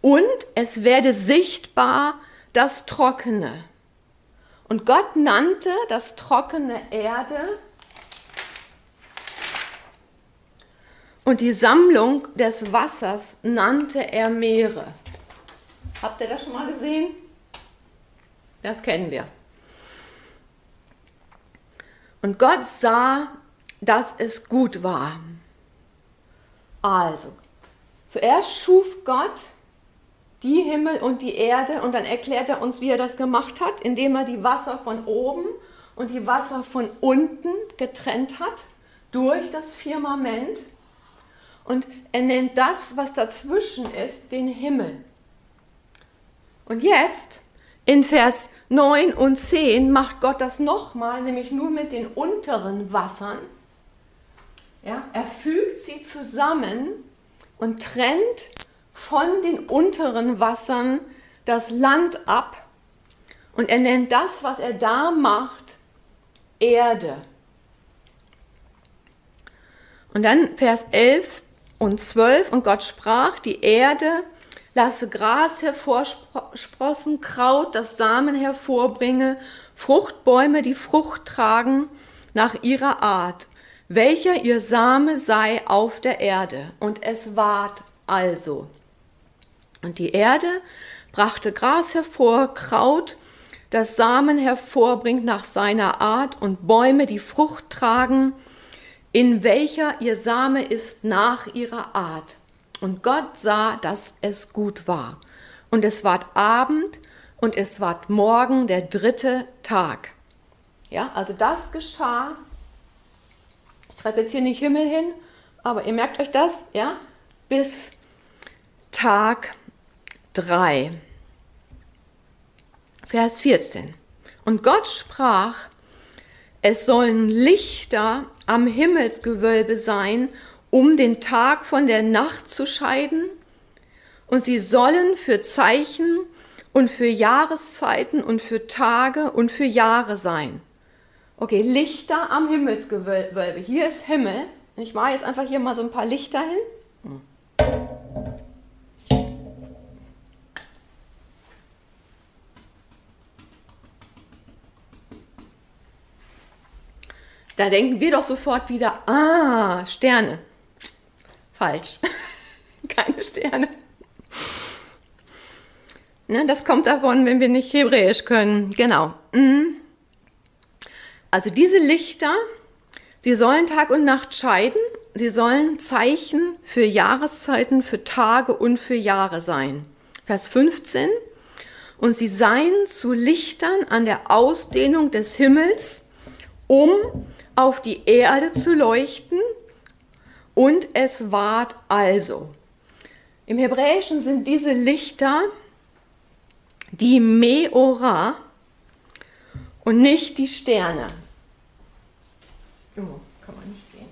[0.00, 2.20] und es werde sichtbar
[2.52, 3.64] das Trockene.
[4.68, 7.58] Und Gott nannte das trockene Erde
[11.24, 14.86] und die Sammlung des Wassers nannte er Meere.
[16.02, 17.14] Habt ihr das schon mal gesehen?
[18.62, 19.26] Das kennen wir.
[22.22, 23.28] Und Gott sah,
[23.80, 25.20] dass es gut war.
[26.82, 27.32] Also,
[28.08, 29.40] zuerst schuf Gott
[30.42, 33.80] die Himmel und die Erde und dann erklärt er uns, wie er das gemacht hat,
[33.82, 35.44] indem er die Wasser von oben
[35.96, 38.64] und die Wasser von unten getrennt hat
[39.12, 40.60] durch das Firmament.
[41.64, 45.04] Und er nennt das, was dazwischen ist, den Himmel.
[46.64, 47.40] Und jetzt
[47.84, 53.38] in Vers 9 und 10 macht Gott das nochmal, nämlich nur mit den unteren Wassern.
[54.82, 56.88] Ja, er fügt sie zusammen
[57.58, 58.52] und trennt
[59.00, 61.00] von den unteren Wassern
[61.46, 62.66] das Land ab.
[63.56, 65.76] Und er nennt das, was er da macht,
[66.58, 67.16] Erde.
[70.12, 71.42] Und dann Vers 11
[71.78, 74.22] und 12, und Gott sprach, die Erde
[74.74, 79.38] lasse Gras hervorsprossen, Kraut, das Samen hervorbringe,
[79.74, 81.88] Fruchtbäume, die Frucht tragen
[82.34, 83.46] nach ihrer Art,
[83.88, 86.72] welcher ihr Same sei auf der Erde.
[86.78, 88.68] Und es ward also.
[89.82, 90.46] Und die Erde
[91.12, 93.16] brachte Gras hervor, Kraut,
[93.70, 98.32] das Samen hervorbringt nach seiner Art, und Bäume, die Frucht tragen,
[99.12, 102.36] in welcher ihr Same ist nach ihrer Art.
[102.80, 105.20] Und Gott sah, dass es gut war.
[105.70, 106.98] Und es ward Abend
[107.36, 110.10] und es ward Morgen der dritte Tag.
[110.90, 112.32] Ja, also das geschah.
[113.94, 115.12] Ich schreibe jetzt hier nicht Himmel hin,
[115.62, 116.96] aber ihr merkt euch das, ja,
[117.48, 117.90] bis
[118.90, 119.54] Tag
[120.34, 120.92] 3.
[123.08, 123.94] Vers 14.
[124.44, 125.56] Und Gott sprach,
[126.62, 130.28] es sollen Lichter am Himmelsgewölbe sein,
[130.70, 133.24] um den Tag von der Nacht zu scheiden,
[134.28, 136.20] und sie sollen für Zeichen
[136.72, 140.60] und für Jahreszeiten und für Tage und für Jahre sein.
[141.36, 143.54] Okay, Lichter am Himmelsgewölbe.
[143.66, 144.44] Hier ist Himmel.
[144.76, 146.60] Ich mache jetzt einfach hier mal so ein paar Lichter hin.
[157.60, 160.38] Da denken wir doch sofort wieder, ah, Sterne.
[161.52, 161.98] Falsch.
[162.88, 163.68] Keine Sterne.
[166.26, 168.70] Ne, das kommt davon, wenn wir nicht Hebräisch können.
[168.70, 169.12] Genau.
[169.32, 169.74] Mhm.
[171.30, 172.32] Also diese Lichter,
[173.20, 174.80] sie sollen Tag und Nacht scheiden.
[175.12, 179.84] Sie sollen Zeichen für Jahreszeiten, für Tage und für Jahre sein.
[180.24, 181.10] Vers 15.
[181.98, 186.06] Und sie seien zu Lichtern an der Ausdehnung des Himmels,
[186.66, 186.88] um
[187.60, 189.38] auf die Erde zu leuchten
[190.54, 192.50] und es ward also.
[193.46, 195.42] Im Hebräischen sind diese Lichter
[196.90, 198.36] die Meora
[199.84, 201.08] und nicht die Sterne.
[202.96, 204.08] Oh, kann man nicht sehen.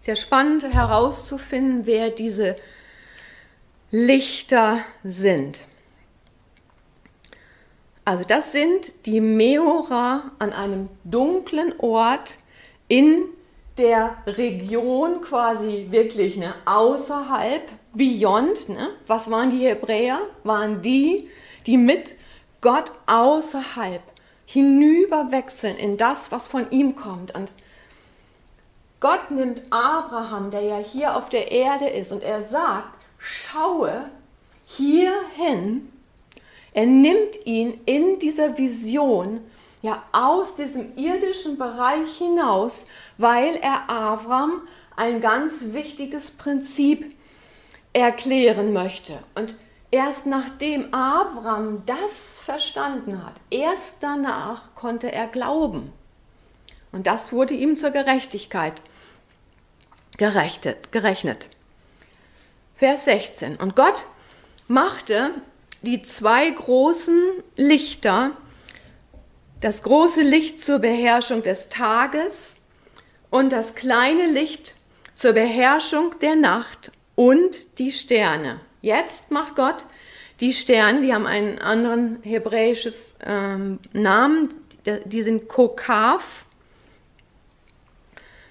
[0.00, 2.56] Sehr spannend herauszufinden, wer diese
[3.98, 5.64] Lichter sind.
[8.04, 12.36] Also das sind die Meora an einem dunklen Ort
[12.88, 13.24] in
[13.78, 17.62] der Region quasi wirklich ne, außerhalb,
[17.94, 18.68] beyond.
[18.68, 18.90] Ne?
[19.06, 20.20] Was waren die Hebräer?
[20.44, 21.30] Waren die,
[21.64, 22.16] die mit
[22.60, 24.02] Gott außerhalb
[24.44, 27.34] hinüberwechseln in das, was von ihm kommt.
[27.34, 27.54] Und
[29.00, 34.10] Gott nimmt Abraham, der ja hier auf der Erde ist, und er sagt, schaue
[34.66, 35.92] hierhin.
[36.72, 39.40] Er nimmt ihn in dieser Vision
[39.82, 42.86] ja aus diesem irdischen Bereich hinaus,
[43.18, 44.62] weil er Avram
[44.96, 47.14] ein ganz wichtiges Prinzip
[47.92, 49.18] erklären möchte.
[49.34, 49.54] Und
[49.90, 55.92] erst nachdem Avram das verstanden hat, erst danach konnte er glauben.
[56.92, 58.82] Und das wurde ihm zur Gerechtigkeit
[60.16, 60.92] gerechnet.
[60.92, 61.50] gerechnet.
[62.76, 63.56] Vers 16.
[63.56, 64.04] Und Gott
[64.68, 65.30] machte
[65.82, 67.18] die zwei großen
[67.56, 68.32] Lichter,
[69.60, 72.56] das große Licht zur Beherrschung des Tages
[73.30, 74.74] und das kleine Licht
[75.14, 78.60] zur Beherrschung der Nacht und die Sterne.
[78.82, 79.86] Jetzt macht Gott
[80.40, 84.50] die Sterne, die haben einen anderen hebräisches ähm, Namen,
[85.06, 86.45] die sind Kokav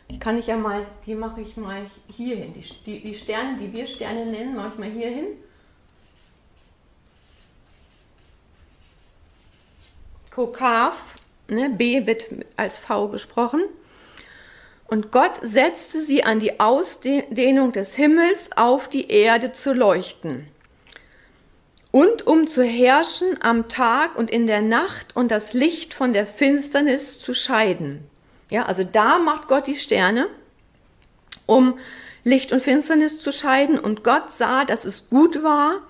[0.09, 2.53] die kann ich ja mal, die mache ich mal hier hin.
[2.85, 5.27] Die, die, Sterne, die wir Sterne nennen, mache ich mal hier hin.
[10.29, 11.15] Kokav,
[11.47, 13.63] ne, B wird als V gesprochen.
[14.87, 20.47] Und Gott setzte sie an die Ausdehnung des Himmels auf die Erde zu leuchten.
[21.89, 26.27] Und um zu herrschen am Tag und in der Nacht und das Licht von der
[26.27, 28.07] Finsternis zu scheiden.
[28.49, 30.27] Ja, also da macht Gott die Sterne,
[31.45, 31.77] um
[32.23, 33.79] Licht und Finsternis zu scheiden.
[33.79, 35.81] Und Gott sah, dass es gut war.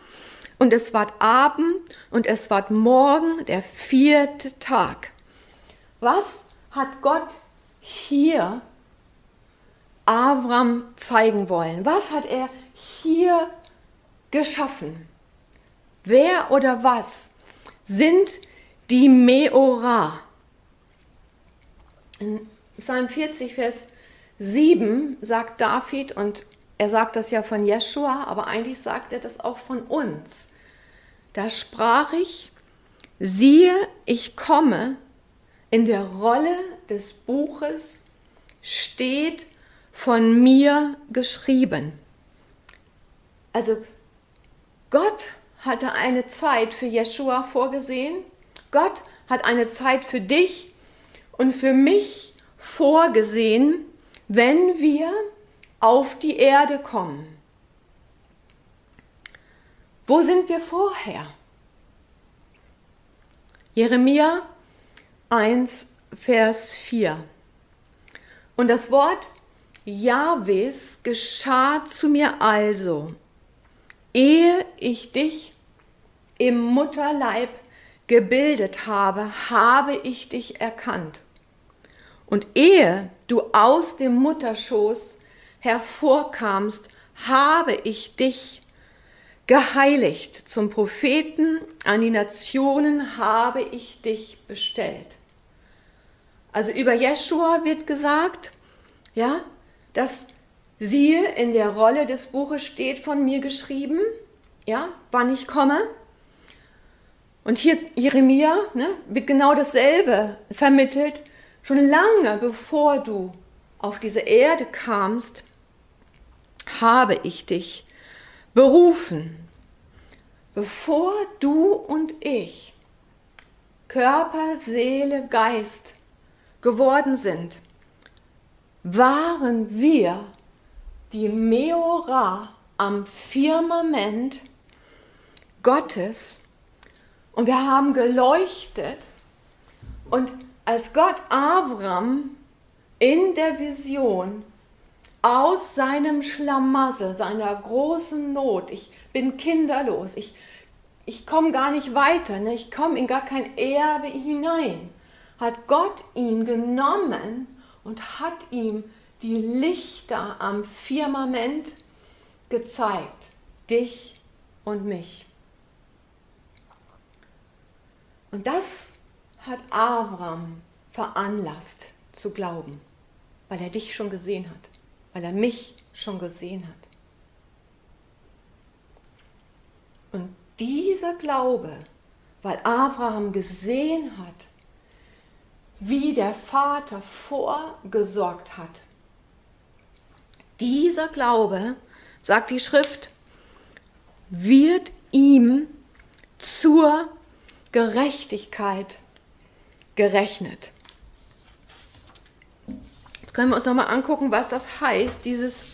[0.58, 1.76] Und es ward Abend
[2.12, 5.12] und es ward Morgen, der vierte Tag.
[6.00, 7.28] Was hat Gott
[7.82, 8.62] hier
[10.06, 11.86] Avram zeigen wollen?
[11.86, 13.50] Was hat er hier
[14.32, 15.08] geschaffen?
[16.06, 17.32] Wer oder was
[17.84, 18.39] sind
[18.89, 20.20] die Meora?
[22.20, 22.47] In
[22.78, 23.89] Psalm 40, Vers
[24.39, 26.45] 7 sagt David, und
[26.78, 30.49] er sagt das ja von Jeschua, aber eigentlich sagt er das auch von uns.
[31.34, 32.51] Da sprach ich,
[33.20, 33.74] siehe,
[34.05, 34.97] ich komme,
[35.72, 36.57] in der Rolle
[36.89, 38.03] des Buches
[38.61, 39.47] steht
[39.91, 41.93] von mir geschrieben.
[43.51, 43.78] Also
[44.89, 48.24] Gott hatte eine Zeit für Jeschua vorgesehen.
[48.72, 50.74] Gott hat eine Zeit für dich
[51.38, 53.86] und für mich vorgesehen,
[54.28, 55.12] wenn wir
[55.80, 57.38] auf die Erde kommen.
[60.08, 61.28] Wo sind wir vorher?
[63.74, 64.44] Jeremia
[65.30, 67.24] 1, Vers 4.
[68.56, 69.28] Und das Wort
[69.84, 73.14] Jahwes geschah zu mir also,
[74.14, 75.54] ehe ich dich
[76.38, 77.50] im Mutterleib
[78.08, 81.22] gebildet habe, habe ich dich erkannt.
[82.28, 85.17] Und ehe du aus dem Mutterschoß
[85.59, 86.89] hervorkamst,
[87.28, 88.61] habe ich dich
[89.47, 90.36] geheiligt.
[90.36, 95.17] Zum Propheten an die Nationen habe ich dich bestellt.
[96.51, 98.51] Also über Jeschua wird gesagt,
[99.13, 99.41] ja,
[99.93, 100.28] dass
[100.80, 103.99] siehe in der Rolle des Buches steht von mir geschrieben,
[104.65, 105.78] ja, wann ich komme.
[107.43, 111.23] Und hier Jeremia ne, wird genau dasselbe vermittelt.
[111.66, 113.32] Schon lange bevor du
[113.80, 115.43] auf diese Erde kamst,
[116.80, 117.88] habe ich dich
[118.53, 119.36] berufen.
[120.53, 122.72] Bevor du und ich
[123.88, 125.95] Körper, Seele, Geist
[126.61, 127.57] geworden sind,
[128.84, 130.24] waren wir
[131.13, 134.41] die Meora am Firmament
[135.63, 136.41] Gottes
[137.32, 139.09] und wir haben geleuchtet
[140.11, 142.36] und als Gott Avram
[142.99, 144.43] in der Vision
[145.22, 150.36] aus seinem Schlamassel, seiner großen Not, ich bin kinderlos, ich,
[151.05, 152.53] ich komme gar nicht weiter, ne?
[152.53, 154.89] ich komme in gar kein Erbe hinein,
[155.39, 157.47] hat Gott ihn genommen
[157.84, 158.84] und hat ihm
[159.22, 161.74] die Lichter am Firmament
[162.49, 163.30] gezeigt,
[163.70, 164.20] dich
[164.63, 165.26] und mich.
[168.32, 168.99] Und das
[169.46, 172.80] hat Avram veranlasst zu glauben,
[173.50, 174.70] weil er dich schon gesehen hat,
[175.14, 176.76] weil er mich schon gesehen hat.
[180.12, 181.78] Und dieser Glaube,
[182.41, 184.48] weil Abraham gesehen hat,
[185.80, 188.84] wie der Vater vorgesorgt hat,
[190.60, 191.76] dieser Glaube,
[192.22, 193.12] sagt die Schrift,
[194.30, 195.68] wird ihm
[196.38, 197.10] zur
[197.74, 199.00] Gerechtigkeit
[199.96, 200.72] gerechnet.
[203.22, 205.68] Jetzt können wir uns nochmal angucken, was das heißt, dieses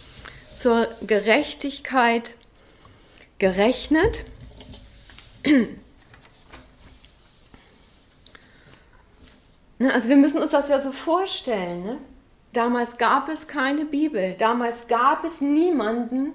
[0.54, 2.34] zur Gerechtigkeit
[3.40, 4.26] gerechnet.
[9.80, 11.84] Ne, also wir müssen uns das ja so vorstellen.
[11.84, 11.98] Ne?
[12.54, 14.34] Damals gab es keine Bibel.
[14.38, 16.34] Damals gab es niemanden,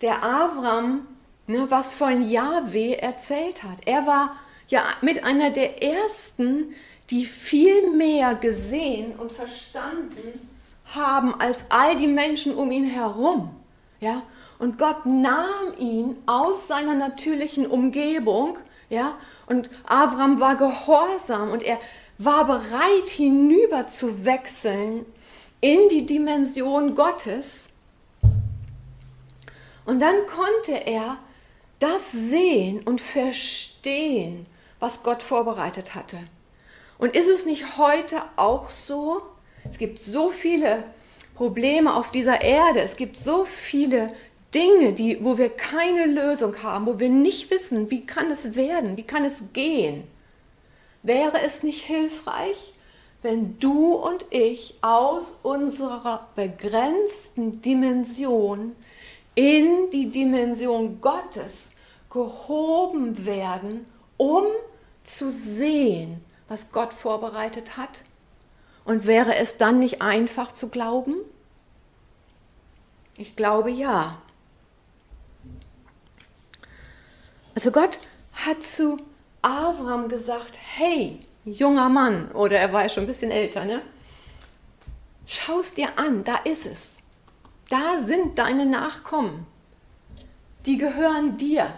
[0.00, 1.06] der Avram
[1.48, 3.78] ne, was von Yahweh erzählt hat.
[3.86, 4.36] Er war
[4.68, 6.74] ja mit einer der ersten,
[7.10, 10.46] die viel mehr gesehen und verstanden
[10.94, 13.54] haben als all die Menschen um ihn herum.
[14.00, 14.22] Ja?
[14.58, 18.58] Und Gott nahm ihn aus seiner natürlichen Umgebung,
[18.90, 21.78] ja, und Avram war gehorsam und er
[22.16, 25.04] war bereit hinüber zu wechseln
[25.60, 27.70] in die Dimension Gottes.
[29.84, 31.18] Und dann konnte er
[31.78, 34.46] das sehen und verstehen,
[34.80, 36.18] was Gott vorbereitet hatte.
[36.98, 39.22] Und ist es nicht heute auch so?
[39.68, 40.84] Es gibt so viele
[41.34, 44.12] Probleme auf dieser Erde, es gibt so viele
[44.52, 48.96] Dinge, die, wo wir keine Lösung haben, wo wir nicht wissen, wie kann es werden,
[48.96, 50.04] wie kann es gehen.
[51.02, 52.72] Wäre es nicht hilfreich,
[53.22, 58.74] wenn du und ich aus unserer begrenzten Dimension
[59.34, 61.70] in die Dimension Gottes
[62.10, 63.86] gehoben werden,
[64.16, 64.44] um
[65.04, 68.02] zu sehen, was Gott vorbereitet hat?
[68.84, 71.14] Und wäre es dann nicht einfach zu glauben?
[73.16, 74.22] Ich glaube ja.
[77.54, 78.00] Also Gott
[78.34, 78.96] hat zu
[79.42, 83.82] Avram gesagt, hey, junger Mann, oder er war ja schon ein bisschen älter, ne?
[85.26, 86.96] Schau es dir an, da ist es.
[87.68, 89.46] Da sind deine Nachkommen.
[90.64, 91.72] Die gehören dir.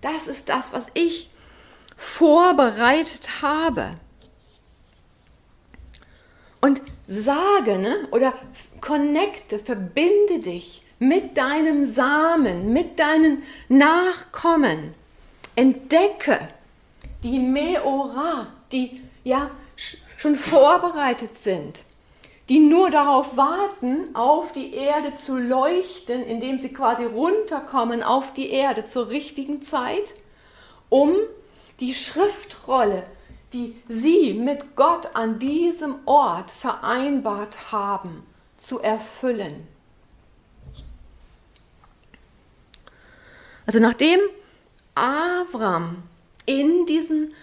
[0.00, 1.30] Das ist das, was ich
[1.96, 3.92] vorbereitet habe.
[6.60, 8.34] Und sage, ne, oder
[8.80, 14.94] connecte, verbinde dich mit deinem Samen, mit deinen Nachkommen.
[15.54, 16.38] Entdecke
[17.22, 19.50] die Meora, die ja
[20.16, 21.82] schon vorbereitet sind,
[22.48, 28.50] die nur darauf warten, auf die Erde zu leuchten, indem sie quasi runterkommen auf die
[28.50, 30.14] Erde zur richtigen Zeit,
[30.88, 31.14] um
[31.80, 33.04] die Schriftrolle,
[33.52, 38.24] die sie mit Gott an diesem Ort vereinbart haben,
[38.56, 39.66] zu erfüllen.
[43.66, 44.20] Also nachdem
[44.94, 46.02] Avram
[46.46, 47.34] in diesen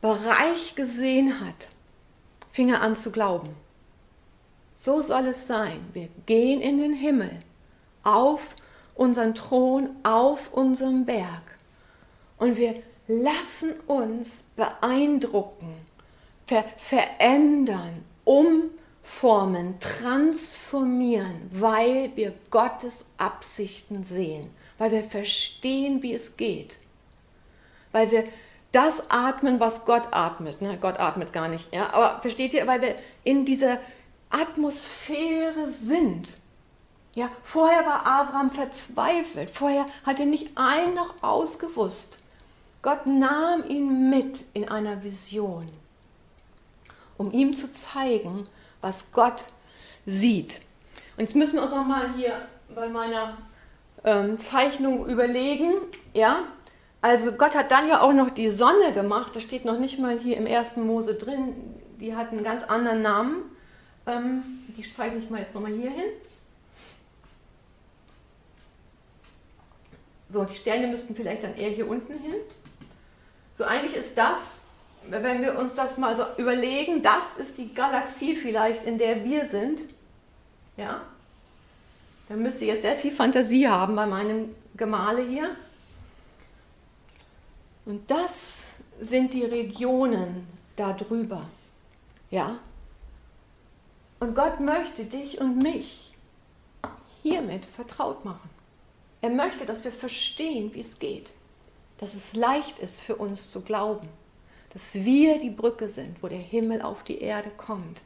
[0.00, 1.68] Bereich gesehen hat
[2.54, 3.56] fing er an zu glauben.
[4.76, 5.84] So soll es sein.
[5.92, 7.40] Wir gehen in den Himmel,
[8.04, 8.54] auf
[8.94, 11.42] unseren Thron, auf unserem Berg.
[12.38, 15.74] Und wir lassen uns beeindrucken,
[16.46, 26.78] ver verändern, umformen, transformieren, weil wir Gottes Absichten sehen, weil wir verstehen, wie es geht,
[27.92, 28.24] weil wir
[28.72, 30.60] das atmen, was Gott atmet.
[30.60, 30.78] Ne?
[30.80, 31.92] Gott atmet gar nicht, ja?
[31.92, 33.78] aber versteht ihr, weil wir in dieser
[34.30, 36.34] Atmosphäre sind.
[37.14, 42.18] Ja, vorher war Abraham verzweifelt, vorher hat er nicht ein noch ausgewusst.
[42.84, 45.70] Gott nahm ihn mit in einer Vision,
[47.16, 48.46] um ihm zu zeigen,
[48.82, 49.46] was Gott
[50.04, 50.60] sieht.
[51.16, 53.38] Und jetzt müssen wir uns noch mal hier bei meiner
[54.04, 55.72] ähm, Zeichnung überlegen,
[56.12, 56.40] ja,
[57.00, 60.18] also Gott hat dann ja auch noch die Sonne gemacht, das steht noch nicht mal
[60.18, 61.54] hier im ersten Mose drin,
[61.98, 63.44] die hat einen ganz anderen Namen.
[64.06, 64.42] Ähm,
[64.76, 66.10] die zeige ich mal jetzt nochmal hier hin.
[70.28, 72.34] So, die Sterne müssten vielleicht dann eher hier unten hin.
[73.56, 74.62] So, eigentlich ist das,
[75.08, 79.44] wenn wir uns das mal so überlegen, das ist die Galaxie vielleicht, in der wir
[79.46, 79.82] sind.
[80.76, 81.02] Ja?
[82.28, 85.50] Da müsst ihr jetzt sehr viel Fantasie haben bei meinem Gemale hier.
[87.84, 91.42] Und das sind die Regionen darüber.
[92.30, 92.58] Ja?
[94.20, 96.14] Und Gott möchte dich und mich
[97.22, 98.48] hiermit vertraut machen.
[99.20, 101.32] Er möchte, dass wir verstehen, wie es geht.
[102.04, 104.10] Dass es leicht ist für uns zu glauben.
[104.74, 108.02] Dass wir die Brücke sind, wo der Himmel auf die Erde kommt.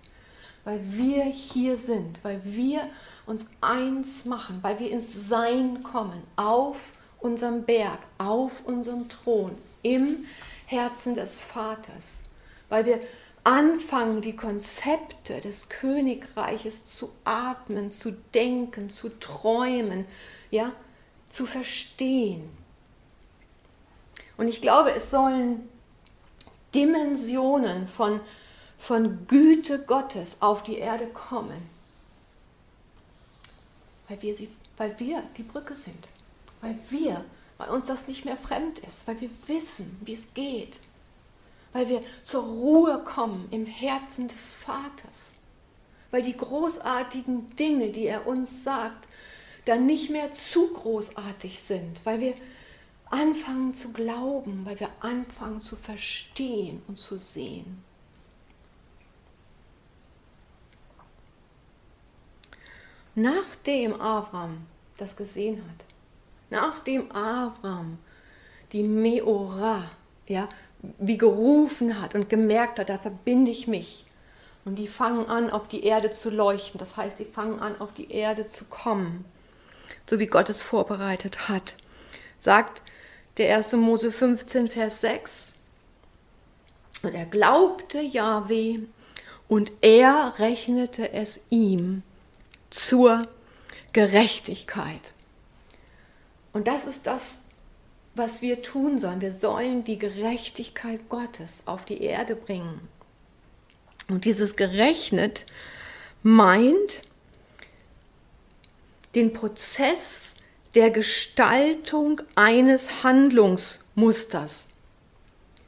[0.63, 2.89] Weil wir hier sind, weil wir
[3.27, 10.27] uns eins machen, weil wir ins Sein kommen, auf unserem Berg, auf unserem Thron, im
[10.67, 12.23] Herzen des Vaters,
[12.69, 13.01] weil wir
[13.43, 20.05] anfangen, die Konzepte des Königreiches zu atmen, zu denken, zu träumen,
[20.53, 20.71] ja,
[21.29, 22.49] zu verstehen.
[24.39, 25.69] Und ich glaube, es sollen
[26.75, 28.21] Dimensionen von,
[28.79, 31.69] von Güte Gottes auf die Erde kommen,
[34.09, 36.09] weil wir, sie, weil wir die Brücke sind,
[36.63, 37.23] weil wir
[37.59, 40.81] weil uns das nicht mehr fremd ist, weil wir wissen, wie es geht,
[41.73, 45.33] weil wir zur Ruhe kommen im Herzen des Vaters,
[46.11, 49.09] weil die großartigen Dinge, die er uns sagt,
[49.67, 52.35] dann nicht mehr zu großartig sind, weil wir
[53.11, 57.83] anfangen zu glauben, weil wir anfangen zu verstehen und zu sehen.
[63.15, 65.85] Nachdem Abraham das gesehen hat,
[66.51, 67.99] nachdem Abraham
[68.73, 69.91] die Meora,
[70.27, 70.49] ja,
[70.99, 74.05] wie gerufen hat und gemerkt hat, da verbinde ich mich.
[74.65, 76.79] Und die fangen an, auf die Erde zu leuchten.
[76.79, 79.25] Das heißt, die fangen an, auf die Erde zu kommen,
[80.07, 81.75] so wie Gott es vorbereitet hat.
[82.39, 82.83] Sagt
[83.39, 83.73] der 1.
[83.75, 85.53] Mose 15, Vers 6.
[87.03, 88.81] Und er glaubte Yahweh
[89.47, 92.03] und er rechnete es ihm
[92.71, 93.27] zur
[93.93, 95.13] Gerechtigkeit.
[96.53, 97.45] Und das ist das,
[98.15, 99.21] was wir tun sollen.
[99.21, 102.81] Wir sollen die Gerechtigkeit Gottes auf die Erde bringen.
[104.09, 105.47] Und dieses gerechnet
[106.23, 107.03] meint
[109.15, 110.28] den Prozess
[110.79, 114.69] der Gestaltung eines Handlungsmusters.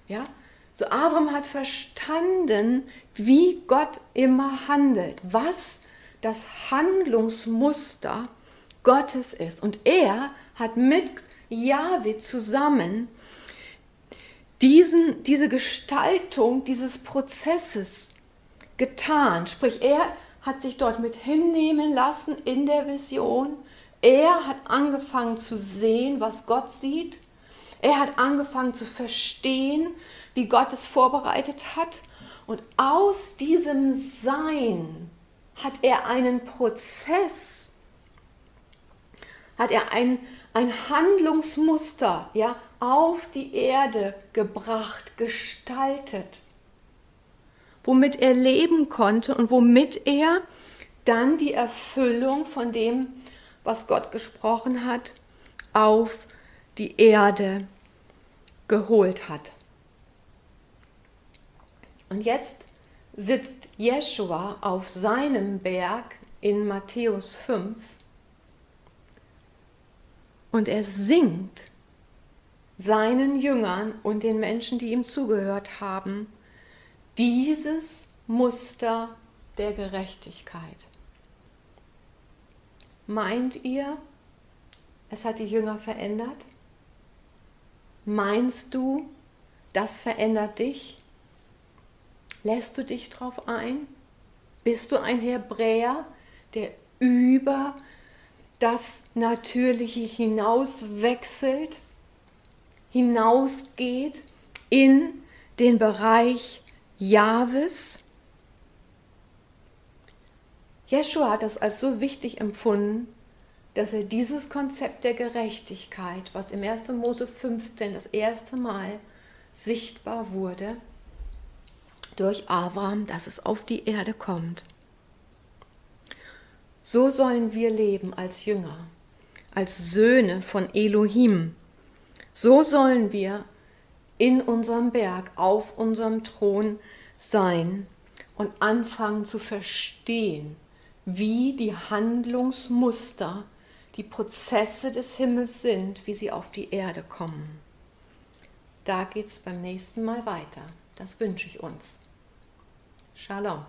[0.06, 0.24] Ja?
[0.72, 2.84] So Abraham hat verstanden,
[3.16, 5.80] wie Gott immer handelt, was
[6.20, 8.28] das Handlungsmuster
[8.84, 9.64] Gottes ist.
[9.64, 11.11] Und er hat mit
[11.48, 13.08] Jahwe zusammen
[14.62, 18.14] diesen, diese Gestaltung dieses Prozesses
[18.76, 19.48] getan.
[19.48, 23.56] Sprich, er hat sich dort mit hinnehmen lassen in der Vision.
[24.03, 27.18] Er hat angefangen zu sehen, was Gott sieht.
[27.82, 29.88] Er hat angefangen zu verstehen,
[30.34, 32.01] wie Gott es vorbereitet hat.
[32.46, 35.11] Und aus diesem Sein
[35.57, 37.70] hat er einen Prozess,
[39.59, 40.18] hat er einen
[40.53, 46.40] ein Handlungsmuster ja, auf die Erde gebracht, gestaltet,
[47.84, 50.42] womit er leben konnte und womit er
[51.05, 53.09] dann die Erfüllung von dem,
[53.64, 55.12] was Gott gesprochen hat,
[55.72, 56.26] auf
[56.78, 57.66] die Erde
[58.68, 59.52] geholt hat.
[62.08, 62.64] Und jetzt
[63.16, 67.76] sitzt Jeschua auf seinem Berg in Matthäus 5
[70.50, 71.64] und er singt
[72.78, 76.32] seinen Jüngern und den Menschen, die ihm zugehört haben,
[77.18, 79.14] dieses Muster
[79.58, 80.89] der Gerechtigkeit.
[83.11, 83.98] Meint ihr,
[85.11, 86.46] es hat die Jünger verändert?
[88.04, 89.11] Meinst du,
[89.72, 90.96] das verändert dich?
[92.44, 93.88] Lässt du dich drauf ein?
[94.62, 96.06] Bist du ein Hebräer,
[96.54, 97.76] der über
[98.61, 101.80] das Natürliche hinaus wechselt,
[102.90, 104.22] hinausgeht
[104.68, 105.24] in
[105.58, 106.62] den Bereich
[107.00, 107.99] Jahwes?
[110.91, 113.07] Jeschua hat das als so wichtig empfunden,
[113.74, 116.88] dass er dieses Konzept der Gerechtigkeit, was im 1.
[116.88, 118.99] Mose 15 das erste Mal
[119.53, 120.76] sichtbar wurde,
[122.16, 124.64] durch Abraham, dass es auf die Erde kommt.
[126.82, 128.84] So sollen wir leben als Jünger,
[129.55, 131.55] als Söhne von Elohim.
[132.32, 133.45] So sollen wir
[134.18, 136.80] in unserem Berg, auf unserem Thron
[137.16, 137.86] sein
[138.34, 140.57] und anfangen zu verstehen,
[141.05, 143.44] wie die Handlungsmuster,
[143.96, 147.59] die Prozesse des Himmels sind, wie sie auf die Erde kommen.
[148.84, 150.62] Da geht es beim nächsten Mal weiter.
[150.96, 151.98] Das wünsche ich uns.
[153.14, 153.64] Shalom.